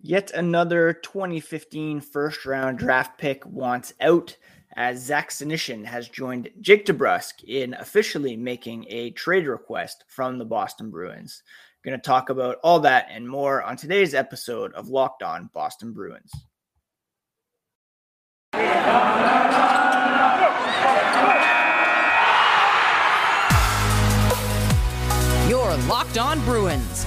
Yet 0.00 0.30
another 0.32 0.92
2015 0.92 2.00
first 2.00 2.44
round 2.46 2.78
draft 2.78 3.18
pick 3.18 3.44
wants 3.46 3.94
out 4.00 4.36
as 4.76 5.02
Zach 5.02 5.30
Senyshyn 5.30 5.84
has 5.84 6.08
joined 6.08 6.50
Jake 6.60 6.84
DeBrusk 6.84 7.42
in 7.44 7.74
officially 7.74 8.36
making 8.36 8.84
a 8.88 9.10
trade 9.12 9.46
request 9.46 10.04
from 10.08 10.38
the 10.38 10.44
Boston 10.44 10.90
Bruins. 10.90 11.42
We're 11.84 11.92
Going 11.92 12.00
to 12.00 12.06
talk 12.06 12.28
about 12.28 12.58
all 12.62 12.80
that 12.80 13.06
and 13.10 13.26
more 13.28 13.62
on 13.62 13.76
today's 13.76 14.14
episode 14.14 14.72
of 14.74 14.88
Locked 14.88 15.22
On 15.22 15.48
Boston 15.54 15.92
Bruins. 15.92 16.32
Your 25.48 25.76
Locked 25.88 26.18
On 26.18 26.44
Bruins, 26.44 27.06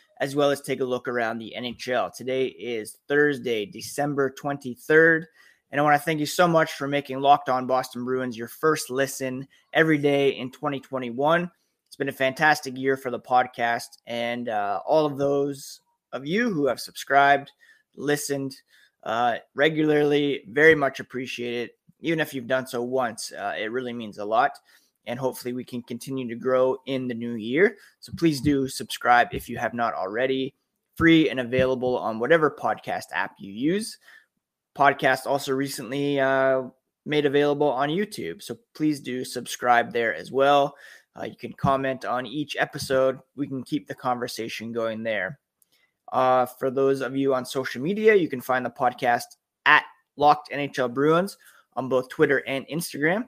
as 0.21 0.35
well 0.35 0.51
as 0.51 0.61
take 0.61 0.79
a 0.79 0.85
look 0.85 1.07
around 1.07 1.39
the 1.39 1.53
NHL. 1.57 2.13
Today 2.13 2.45
is 2.45 2.99
Thursday, 3.07 3.65
December 3.65 4.33
23rd, 4.39 5.25
and 5.71 5.81
I 5.81 5.83
want 5.83 5.95
to 5.95 6.05
thank 6.05 6.19
you 6.19 6.27
so 6.27 6.47
much 6.47 6.73
for 6.73 6.87
making 6.87 7.19
Locked 7.19 7.49
On 7.49 7.65
Boston 7.65 8.05
Bruins 8.05 8.37
your 8.37 8.47
first 8.47 8.91
listen 8.91 9.47
every 9.73 9.97
day 9.97 10.29
in 10.29 10.51
2021. 10.51 11.49
It's 11.87 11.95
been 11.95 12.07
a 12.07 12.13
fantastic 12.13 12.77
year 12.77 12.97
for 12.97 13.09
the 13.09 13.19
podcast, 13.19 13.97
and 14.05 14.47
uh, 14.47 14.79
all 14.85 15.07
of 15.07 15.17
those 15.17 15.81
of 16.13 16.23
you 16.23 16.53
who 16.53 16.67
have 16.67 16.79
subscribed, 16.79 17.51
listened, 17.95 18.55
uh, 19.03 19.37
regularly. 19.55 20.43
Very 20.49 20.75
much 20.75 20.99
appreciate 20.99 21.63
it. 21.63 21.71
Even 21.99 22.19
if 22.19 22.31
you've 22.33 22.47
done 22.47 22.67
so 22.67 22.83
once, 22.83 23.31
uh, 23.31 23.55
it 23.57 23.71
really 23.71 23.93
means 23.93 24.19
a 24.19 24.25
lot. 24.25 24.51
And 25.07 25.19
hopefully, 25.19 25.53
we 25.53 25.63
can 25.63 25.81
continue 25.81 26.27
to 26.27 26.35
grow 26.35 26.77
in 26.85 27.07
the 27.07 27.13
new 27.13 27.33
year. 27.33 27.77
So 27.99 28.13
please 28.17 28.41
do 28.41 28.67
subscribe 28.67 29.29
if 29.31 29.49
you 29.49 29.57
have 29.57 29.73
not 29.73 29.93
already. 29.93 30.53
Free 30.95 31.29
and 31.29 31.39
available 31.39 31.97
on 31.97 32.19
whatever 32.19 32.51
podcast 32.51 33.05
app 33.13 33.35
you 33.39 33.51
use. 33.51 33.97
Podcast 34.77 35.25
also 35.25 35.53
recently 35.53 36.19
uh, 36.19 36.63
made 37.05 37.25
available 37.25 37.69
on 37.69 37.89
YouTube. 37.89 38.43
So 38.43 38.57
please 38.75 38.99
do 38.99 39.23
subscribe 39.25 39.91
there 39.91 40.13
as 40.13 40.31
well. 40.31 40.75
Uh, 41.19 41.25
you 41.25 41.35
can 41.35 41.53
comment 41.53 42.05
on 42.05 42.25
each 42.25 42.55
episode. 42.57 43.19
We 43.35 43.47
can 43.47 43.63
keep 43.63 43.87
the 43.87 43.95
conversation 43.95 44.71
going 44.71 45.03
there. 45.03 45.39
Uh, 46.11 46.45
for 46.45 46.69
those 46.69 47.01
of 47.01 47.15
you 47.15 47.33
on 47.33 47.45
social 47.45 47.81
media, 47.81 48.15
you 48.15 48.29
can 48.29 48.41
find 48.41 48.65
the 48.65 48.69
podcast 48.69 49.23
at 49.65 49.83
Locked 50.17 50.51
NHL 50.51 50.93
Bruins 50.93 51.37
on 51.75 51.89
both 51.89 52.09
Twitter 52.09 52.43
and 52.47 52.65
Instagram. 52.67 53.27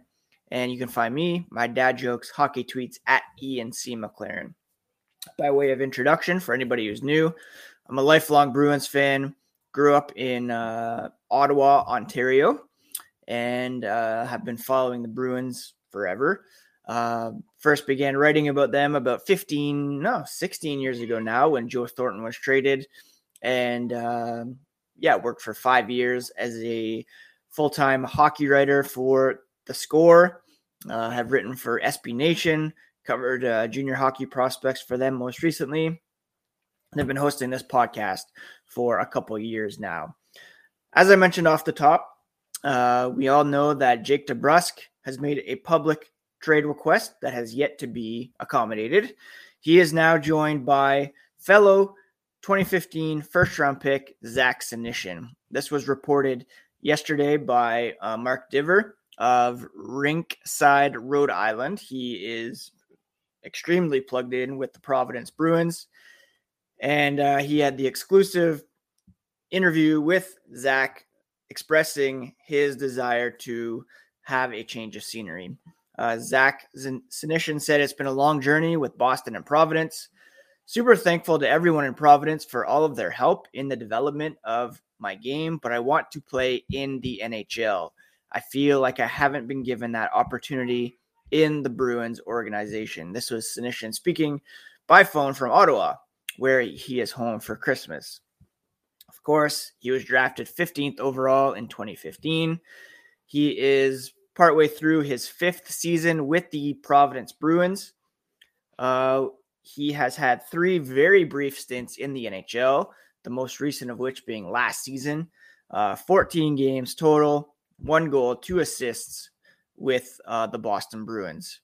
And 0.53 0.71
you 0.71 0.77
can 0.77 0.87
find 0.87 1.15
me, 1.15 1.47
my 1.49 1.65
dad 1.65 1.97
jokes, 1.97 2.29
hockey 2.29 2.63
tweets 2.63 2.99
at 3.07 3.23
ENC 3.41 3.97
McLaren. 3.97 4.53
By 5.35 5.49
way 5.49 5.71
of 5.71 5.81
introduction, 5.81 6.39
for 6.39 6.53
anybody 6.53 6.87
who's 6.87 7.01
new, 7.01 7.33
I'm 7.89 7.97
a 7.97 8.03
lifelong 8.03 8.53
Bruins 8.53 8.85
fan. 8.85 9.33
Grew 9.71 9.95
up 9.95 10.11
in 10.15 10.51
uh, 10.51 11.09
Ottawa, 11.31 11.85
Ontario, 11.87 12.65
and 13.27 13.83
uh, 13.83 14.25
have 14.25 14.45
been 14.45 14.57
following 14.57 15.01
the 15.01 15.07
Bruins 15.07 15.73
forever. 15.89 16.45
Uh, 16.88 17.31
first 17.57 17.88
began 17.88 18.15
writing 18.15 18.49
about 18.49 18.71
them 18.71 18.93
about 18.93 19.25
15, 19.25 19.99
no, 20.01 20.23
16 20.23 20.79
years 20.79 20.99
ago 20.99 21.17
now 21.17 21.49
when 21.49 21.67
Joe 21.67 21.88
Thornton 21.88 22.22
was 22.22 22.38
traded. 22.38 22.85
And 23.41 23.91
uh, 23.91 24.45
yeah, 24.99 25.16
worked 25.16 25.41
for 25.41 25.55
five 25.55 25.89
years 25.89 26.29
as 26.38 26.61
a 26.63 27.03
full 27.49 27.72
time 27.72 28.03
hockey 28.03 28.47
writer 28.47 28.83
for 28.83 29.39
The 29.66 29.73
Score. 29.73 30.42
Uh, 30.89 31.09
have 31.09 31.31
written 31.31 31.55
for 31.55 31.79
SB 31.79 32.13
Nation, 32.13 32.73
covered 33.05 33.45
uh, 33.45 33.67
junior 33.67 33.95
hockey 33.95 34.25
prospects 34.25 34.81
for 34.81 34.97
them 34.97 35.16
most 35.16 35.44
recently. 35.44 36.01
They've 36.94 37.07
been 37.07 37.16
hosting 37.16 37.49
this 37.49 37.63
podcast 37.63 38.23
for 38.66 38.99
a 38.99 39.05
couple 39.05 39.38
years 39.39 39.79
now. 39.79 40.16
As 40.93 41.09
I 41.09 41.16
mentioned 41.16 41.47
off 41.47 41.66
the 41.66 41.72
top, 41.72 42.07
uh, 42.63 43.11
we 43.13 43.27
all 43.27 43.43
know 43.43 43.73
that 43.73 44.03
Jake 44.03 44.27
DeBrusk 44.27 44.73
has 45.01 45.19
made 45.19 45.43
a 45.45 45.55
public 45.57 46.11
trade 46.39 46.66
request 46.66 47.19
that 47.22 47.33
has 47.33 47.55
yet 47.55 47.79
to 47.79 47.88
be 47.88 48.31
accommodated. 48.39 49.16
He 49.59 49.79
is 49.79 49.93
now 49.93 50.17
joined 50.17 50.66
by 50.66 51.13
fellow 51.39 51.95
2015 52.43 53.22
first 53.22 53.57
round 53.57 53.79
pick 53.79 54.16
Zach 54.25 54.61
Senyshyn. 54.61 55.29
This 55.49 55.72
was 55.72 55.88
reported 55.88 56.45
yesterday 56.81 57.38
by 57.38 57.95
uh, 58.01 58.17
Mark 58.17 58.51
Divver 58.51 58.91
of 59.18 59.66
Rinkside, 59.78 60.96
Rhode 61.00 61.29
Island. 61.29 61.79
He 61.79 62.16
is 62.16 62.72
extremely 63.46 64.01
plugged 64.01 64.34
in 64.34 64.57
with 64.57 64.74
the 64.74 64.79
Providence 64.79 65.29
Bruins, 65.29 65.88
and 66.79 67.19
uh, 67.19 67.38
he 67.38 67.59
had 67.59 67.78
the 67.78 67.88
exclusive 67.88 68.63
interview 69.52 70.02
with 70.02 70.38
Zach 70.56 71.06
expressing 71.50 72.34
his 72.46 72.75
desire 72.75 73.29
to 73.29 73.85
have 74.23 74.53
a 74.53 74.63
change 74.63 74.96
of 74.96 75.03
scenery. 75.03 75.56
Uh, 75.97 76.18
Zach 76.18 76.68
Senyshyn 76.75 77.62
said 77.62 77.79
it's 77.79 77.94
been 77.94 78.07
a 78.07 78.12
long 78.12 78.41
journey 78.41 78.78
with 78.78 78.97
Boston 78.97 79.35
and 79.35 79.46
Providence. 79.46 80.09
Super 80.66 80.96
thankful 80.96 81.38
to 81.38 81.47
everyone 81.47 81.85
in 81.85 81.94
Providence 81.94 82.46
for 82.46 82.66
all 82.66 82.85
of 82.85 82.96
their 82.96 83.12
help 83.12 83.47
in 83.53 83.68
the 83.68 83.75
development 83.75 84.38
of 84.44 84.81
my 84.97 85.13
game, 85.13 85.59
but 85.62 85.72
I 85.72 85.79
want 85.79 86.09
to 86.12 86.22
play 86.22 86.63
in 86.72 87.00
the 87.02 87.22
NHL. 87.23 87.91
I 88.33 88.39
feel 88.39 88.79
like 88.79 88.99
I 88.99 89.07
haven't 89.07 89.47
been 89.47 89.63
given 89.63 89.91
that 89.91 90.11
opportunity 90.13 90.97
in 91.31 91.63
the 91.63 91.69
Bruins 91.69 92.19
organization. 92.27 93.13
This 93.13 93.31
was 93.31 93.57
Senyshyn 93.57 93.94
speaking 93.94 94.41
by 94.88 95.03
phone 95.03 95.33
from 95.33 95.51
Ottawa, 95.51 95.95
where 96.38 96.61
he 96.61 96.99
is 96.99 97.11
home 97.11 97.39
for 97.39 97.55
Christmas. 97.55 98.22
Of 99.09 99.22
course, 99.23 99.73
he 99.79 99.91
was 99.91 100.03
drafted 100.03 100.47
15th 100.47 100.99
overall 100.99 101.53
in 101.53 101.67
2015. 101.67 102.59
He 103.25 103.59
is 103.59 104.13
partway 104.35 104.67
through 104.67 105.01
his 105.01 105.27
fifth 105.27 105.72
season 105.72 106.27
with 106.27 106.49
the 106.51 106.73
Providence 106.75 107.31
Bruins. 107.31 107.93
Uh, 108.79 109.27
he 109.61 109.91
has 109.91 110.16
had 110.16 110.47
three 110.49 110.77
very 110.77 111.23
brief 111.23 111.57
stints 111.57 111.97
in 111.97 112.13
the 112.13 112.25
NHL, 112.25 112.89
the 113.23 113.29
most 113.29 113.59
recent 113.59 113.91
of 113.91 113.99
which 113.99 114.25
being 114.25 114.51
last 114.51 114.83
season. 114.83 115.29
Uh, 115.72 115.95
14 115.95 116.55
games 116.55 116.93
total, 116.93 117.53
one 117.78 118.09
goal, 118.09 118.35
two 118.35 118.59
assists 118.59 119.29
with 119.75 120.19
uh, 120.25 120.47
the 120.47 120.59
Boston 120.59 121.06
Bruins. 121.06 121.59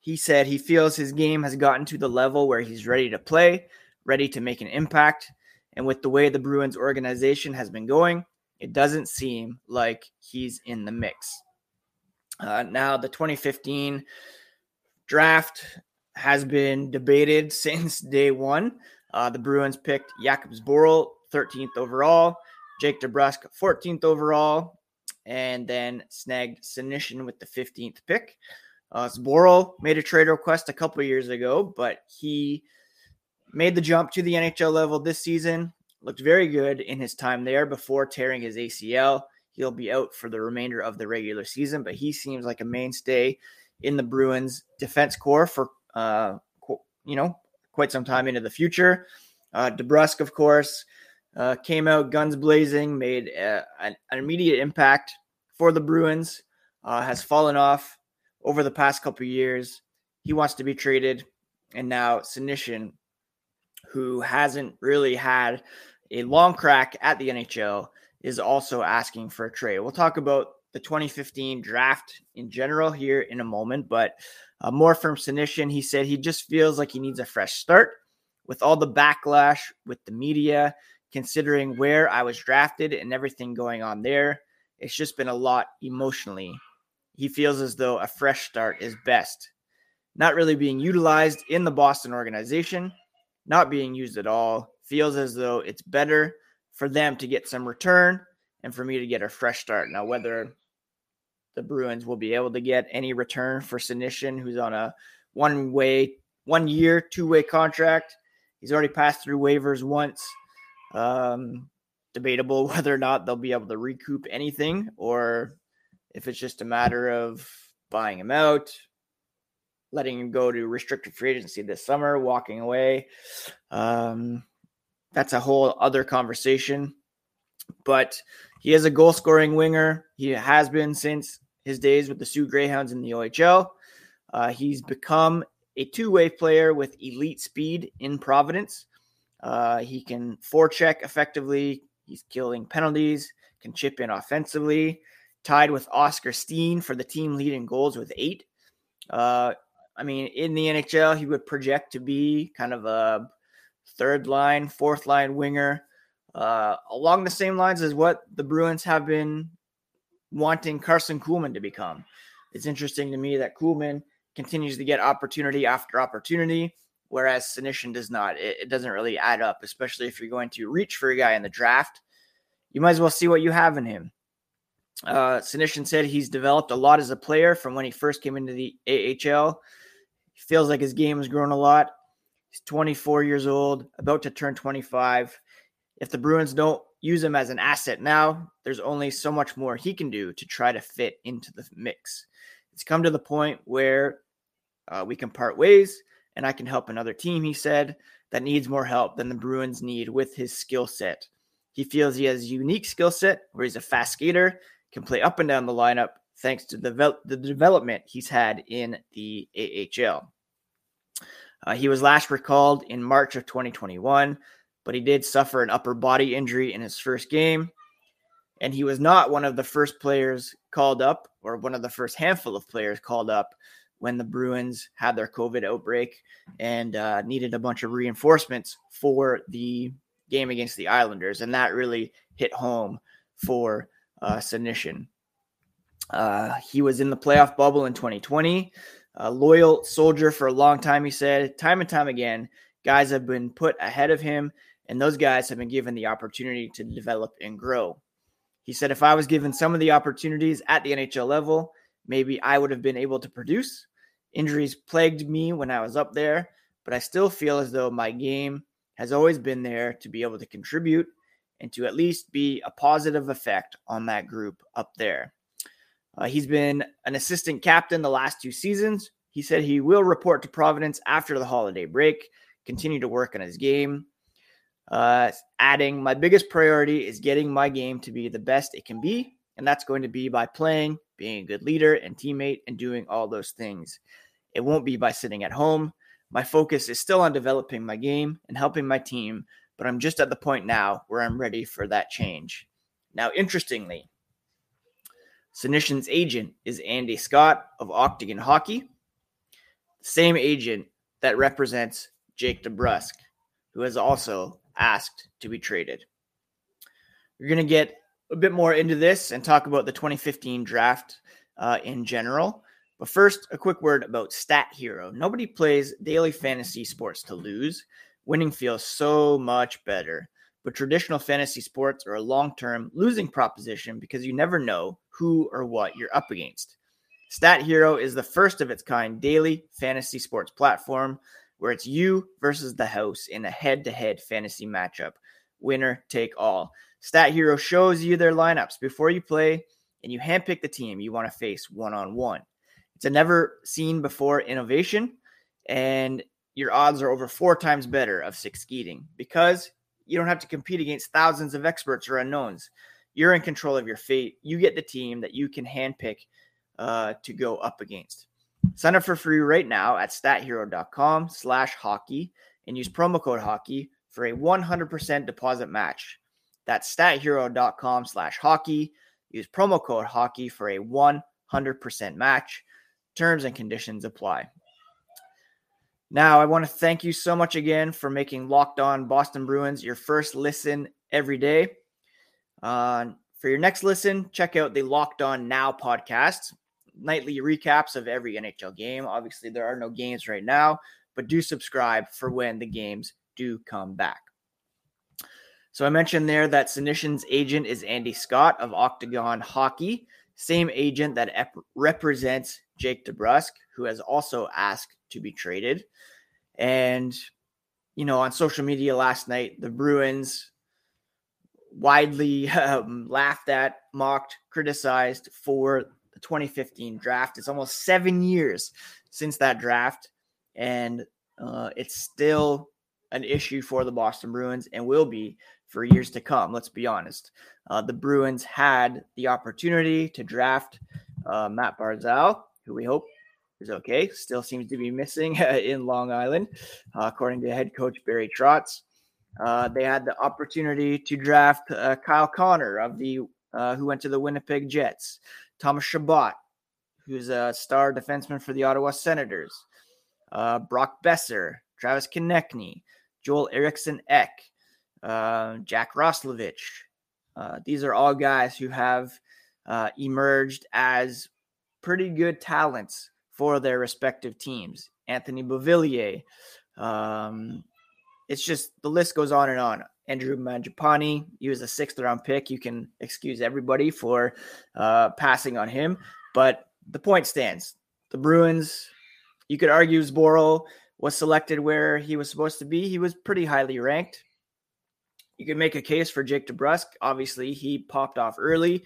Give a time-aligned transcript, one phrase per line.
[0.00, 3.18] He said he feels his game has gotten to the level where he's ready to
[3.18, 3.66] play,
[4.04, 5.30] ready to make an impact.
[5.74, 8.24] And with the way the Bruins organization has been going,
[8.58, 11.42] it doesn't seem like he's in the mix.
[12.40, 14.04] Uh, now, the 2015
[15.06, 15.62] draft
[16.14, 18.72] has been debated since day one.
[19.12, 22.36] Uh, the Bruins picked Jakub Zboril, 13th overall,
[22.80, 24.77] Jake DeBrusk, 14th overall,
[25.26, 28.36] and then snagged Senyshyn with the 15th pick.
[28.90, 32.62] Uh, Zboril made a trade request a couple years ago, but he
[33.52, 35.72] made the jump to the NHL level this season.
[36.00, 39.22] Looked very good in his time there before tearing his ACL.
[39.52, 42.64] He'll be out for the remainder of the regular season, but he seems like a
[42.64, 43.38] mainstay
[43.82, 46.38] in the Bruins defense core for uh,
[47.04, 47.36] you know
[47.72, 49.06] quite some time into the future.
[49.52, 50.84] Uh, DeBrusk, of course,
[51.36, 55.12] uh, came out guns blazing, made a, an, an, immediate impact
[55.56, 56.42] for the Bruins.
[56.84, 57.98] Uh, has fallen off
[58.44, 59.82] over the past couple years.
[60.22, 61.24] He wants to be traded,
[61.74, 62.92] and now Senyshyn,
[63.90, 65.62] who hasn't really had
[66.10, 67.88] a long crack at the NHL,
[68.22, 69.80] is also asking for a trade.
[69.80, 74.12] We'll talk about the 2015 draft in general here in a moment, but
[74.60, 75.70] uh, more from Senyshyn.
[75.70, 77.90] He said he just feels like he needs a fresh start
[78.46, 80.74] with all the backlash with the media,
[81.12, 84.40] considering where I was drafted and everything going on there.
[84.78, 86.54] It's just been a lot emotionally.
[87.16, 89.50] He feels as though a fresh start is best.
[90.14, 92.92] Not really being utilized in the Boston organization,
[93.46, 94.74] not being used at all.
[94.84, 96.34] Feels as though it's better
[96.72, 98.20] for them to get some return
[98.62, 99.90] and for me to get a fresh start.
[99.90, 100.54] Now, whether
[101.54, 104.94] the Bruins will be able to get any return for Senyshyn, who's on a
[105.32, 106.14] one way,
[106.44, 108.16] one year, two way contract.
[108.60, 110.24] He's already passed through waivers once.
[110.94, 111.68] Um,
[112.14, 115.56] debatable whether or not they'll be able to recoup anything or
[116.14, 117.48] if it's just a matter of
[117.90, 118.72] buying him out,
[119.92, 123.06] letting him go to restricted free agency this summer, walking away.
[123.70, 124.44] Um,
[125.12, 126.94] that's a whole other conversation.
[127.84, 128.20] But
[128.60, 130.06] he is a goal scoring winger.
[130.16, 133.68] He has been since his days with the Soo Greyhounds in the OHL.
[134.32, 135.44] Uh, he's become
[135.76, 138.86] a two way player with elite speed in Providence.
[139.40, 141.82] Uh, he can forecheck effectively.
[142.04, 145.00] He's killing penalties, can chip in offensively.
[145.44, 148.44] Tied with Oscar Steen for the team leading goals with eight.
[149.08, 149.54] Uh,
[149.96, 153.28] I mean, in the NHL, he would project to be kind of a
[153.96, 155.82] third line, fourth line winger,
[156.34, 159.50] uh, along the same lines as what the Bruins have been
[160.30, 162.04] wanting Karson Kuhlman to become.
[162.52, 164.02] It's interesting to me that Kuhlman
[164.34, 166.74] continues to get opportunity after opportunity,
[167.08, 168.38] whereas Senyshyn does not.
[168.38, 171.34] It, it, doesn't really add up, especially if you're going to reach for a guy
[171.34, 172.00] in the draft.
[172.72, 174.12] You might as well see what you have in him.
[175.04, 178.36] Uh, Senyshyn said he's developed a lot as a player from when he first came
[178.36, 179.60] into the AHL.
[180.32, 181.90] He feels like his game has grown a lot.
[182.50, 185.38] He's 24 years old, about to turn 25.
[185.98, 189.76] If the Bruins don't use him as an asset now, there's only so much more
[189.76, 192.26] he can do to try to fit into the mix.
[192.72, 194.20] It's come to the point where
[194.88, 196.02] uh, we can part ways
[196.38, 197.96] and I can help another team, he said,
[198.30, 201.28] that needs more help than the Bruins need with his skill set.
[201.72, 204.60] He feels he has a unique skill set where he's a fast skater,
[204.92, 206.08] can play up and down the lineup
[206.38, 210.32] thanks to the, the development he's had in the AHL.
[211.66, 214.38] Uh, he was last recalled in March of 2021
[214.88, 217.70] but he did suffer an upper body injury in his first game.
[218.62, 221.90] And he was not one of the first players called up, or one of the
[221.90, 223.54] first handful of players called up
[223.98, 226.22] when the Bruins had their COVID outbreak
[226.58, 229.92] and uh, needed a bunch of reinforcements for the
[230.30, 231.40] game against the Islanders.
[231.40, 232.98] And that really hit home
[233.36, 233.88] for
[234.22, 234.40] uh.
[236.10, 238.72] Uh, he was in the playoff bubble in 2020.
[239.16, 241.58] A loyal soldier for a long time, he said.
[241.58, 242.48] Time and time again,
[242.84, 244.52] guys have been put ahead of him
[244.88, 247.98] and those guys have been given the opportunity to develop and grow.
[248.62, 251.72] He said, if I was given some of the opportunities at the NHL level,
[252.06, 253.86] maybe I would have been able to produce.
[254.32, 256.50] Injuries plagued me when I was up there,
[256.84, 258.62] but I still feel as though my game
[258.94, 261.06] has always been there to be able to contribute
[261.60, 265.32] and to at least be a positive effect on that group up there.
[266.16, 269.10] Uh, he's been an assistant captain the last two seasons.
[269.30, 272.28] He said he will report to Providence after the holiday break,
[272.66, 274.06] continue to work on his game,
[274.90, 279.00] uh, adding, my biggest priority is getting my game to be the best it can
[279.00, 279.36] be.
[279.56, 283.04] And that's going to be by playing, being a good leader and teammate, and doing
[283.08, 284.00] all those things.
[284.54, 285.92] It won't be by sitting at home.
[286.30, 289.44] My focus is still on developing my game and helping my team,
[289.76, 292.66] but I'm just at the point now where I'm ready for that change.
[293.14, 294.08] Now, interestingly,
[295.54, 298.88] Senyshyn's agent is Andy Scott of Octagon Hockey,
[300.02, 300.86] same agent
[301.20, 303.14] that represents Jake DeBrusk,
[303.74, 306.04] who has also asked to be traded.
[307.38, 307.96] You're going to get
[308.30, 311.20] a bit more into this and talk about the 2015 draft
[311.56, 312.62] uh, in general.
[312.98, 315.10] But first, a quick word about Stat Hero.
[315.10, 317.84] Nobody plays daily fantasy sports to lose.
[318.24, 320.28] Winning feels so much better.
[320.64, 325.48] But traditional fantasy sports are a long term losing proposition because you never know who
[325.52, 326.76] or what you're up against.
[327.30, 331.20] Stat Hero is the first of its kind daily fantasy sports platform
[331.58, 335.12] where it's you versus the house in a head to head fantasy matchup.
[335.60, 336.72] Winner take all.
[337.00, 339.64] Stat Hero shows you their lineups before you play,
[340.02, 342.42] and you handpick the team you want to face one on one.
[342.96, 345.16] It's a never seen before innovation,
[345.68, 346.22] and
[346.54, 349.70] your odds are over four times better of succeeding because
[350.06, 352.70] you don't have to compete against thousands of experts or unknowns.
[353.14, 354.38] You're in control of your fate.
[354.42, 356.16] You get the team that you can handpick
[356.78, 358.26] uh, to go up against.
[358.74, 362.32] Sign up for free right now at stathero.com slash hockey
[362.66, 366.18] and use promo code hockey for a 100% deposit match.
[366.68, 368.92] That's stathero.com slash hockey.
[369.30, 372.62] Use promo code hockey for a 100% match.
[373.16, 374.50] Terms and conditions apply.
[376.10, 379.82] Now, I want to thank you so much again for making Locked On Boston Bruins
[379.82, 381.68] your first listen every day.
[382.62, 386.52] Uh, for your next listen, check out the Locked On Now podcast,
[387.00, 389.06] nightly recaps of every NHL game.
[389.06, 390.78] Obviously, there are no games right now,
[391.16, 394.20] but do subscribe for when the games do come back.
[395.78, 401.14] So I mentioned there that Senyshyn's agent is Andy Scott of Octagon Hockey, same agent
[401.14, 405.84] that ep- represents Jake DeBrusk, who has also asked to be traded.
[406.56, 407.14] And,
[407.94, 410.50] you know, on social media last night, the Bruins
[411.70, 417.38] widely um, laughed at, mocked, criticized for the 2015 draft.
[417.38, 418.72] It's almost seven years
[419.10, 420.08] since that draft,
[420.56, 421.06] and
[421.40, 422.68] uh, it's still
[423.12, 425.36] an issue for the Boston Bruins and will be
[425.68, 426.52] for years to come.
[426.52, 427.30] Let's be honest.
[427.70, 430.80] Uh, the Bruins had the opportunity to draft
[431.26, 433.06] uh, Matt Barzal, who we hope
[433.60, 434.08] is okay.
[434.08, 436.48] Still seems to be missing in Long Island,
[436.94, 438.82] uh, according to head coach Barry Trotz.
[439.40, 443.20] Uh, they had the opportunity to draft uh, Kyle Connor of the
[443.54, 445.20] uh, who went to the Winnipeg Jets,
[445.58, 446.34] Thomas Chabot,
[447.06, 449.64] who's a star defenseman for the Ottawa Senators,
[450.30, 452.82] Brock Boeser, Travis Konecny,
[453.22, 454.30] Joel Eriksson Ek,
[455.02, 456.58] uh, Jack Roslovic.
[457.36, 459.18] Uh, these are all guys who have
[459.96, 461.28] emerged as
[461.82, 464.90] pretty good talents for their respective teams.
[465.06, 466.22] Anthony Beauvillier,
[466.76, 467.64] um,
[468.28, 469.84] it's just the list goes on and on.
[470.08, 472.50] Andrew Mangiapane, he was a sixth round pick.
[472.50, 474.34] You can excuse everybody for
[474.74, 475.98] uh, passing on him,
[476.34, 477.74] but the point stands.
[478.10, 478.88] The Bruins,
[479.48, 480.64] you could argue Zboril
[480.98, 482.88] was selected where he was supposed to be.
[482.88, 484.24] He was pretty highly ranked.
[485.38, 486.86] You could make a case for Jake DeBrusk.
[487.00, 488.84] Obviously, he popped off early,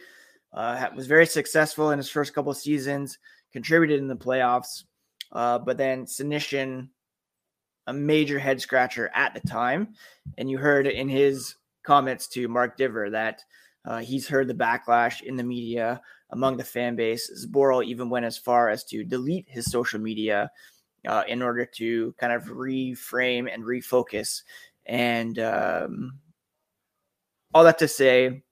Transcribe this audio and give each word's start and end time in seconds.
uh, 0.52 0.86
was 0.94 1.06
very 1.06 1.26
successful 1.26 1.90
in 1.90 1.98
his 1.98 2.10
first 2.10 2.34
couple 2.34 2.52
seasons, 2.54 3.18
contributed 3.52 4.00
in 4.00 4.08
the 4.08 4.14
playoffs. 4.14 4.84
Uh, 5.32 5.58
but 5.58 5.78
then 5.78 6.04
Senyshyn 6.04 6.88
a 7.86 7.92
major 7.92 8.38
head 8.38 8.60
scratcher 8.60 9.10
at 9.14 9.34
the 9.34 9.40
time. 9.40 9.94
And 10.38 10.50
you 10.50 10.58
heard 10.58 10.86
in 10.86 11.08
his 11.08 11.56
comments 11.82 12.28
to 12.28 12.48
Mark 12.48 12.78
Divver 12.78 13.10
that 13.10 13.42
uh, 13.84 13.98
he's 13.98 14.28
heard 14.28 14.48
the 14.48 14.54
backlash 14.54 15.22
in 15.22 15.36
the 15.36 15.42
media 15.42 16.00
among 16.30 16.56
the 16.56 16.64
fan 16.64 16.96
base. 16.96 17.46
Zboril 17.46 17.84
even 17.84 18.08
went 18.08 18.24
as 18.24 18.38
far 18.38 18.68
as 18.68 18.84
to 18.84 19.04
delete 19.04 19.46
his 19.48 19.70
social 19.70 20.00
media 20.00 20.50
uh, 21.06 21.24
in 21.26 21.42
order 21.42 21.66
to 21.66 22.14
kind 22.18 22.32
of 22.32 22.44
reframe 22.44 23.52
and 23.52 23.64
refocus. 23.64 24.42
And 24.86 25.38
um, 25.40 26.18
all 27.54 27.64
that 27.64 27.78
to 27.78 27.88
say, 27.88 28.42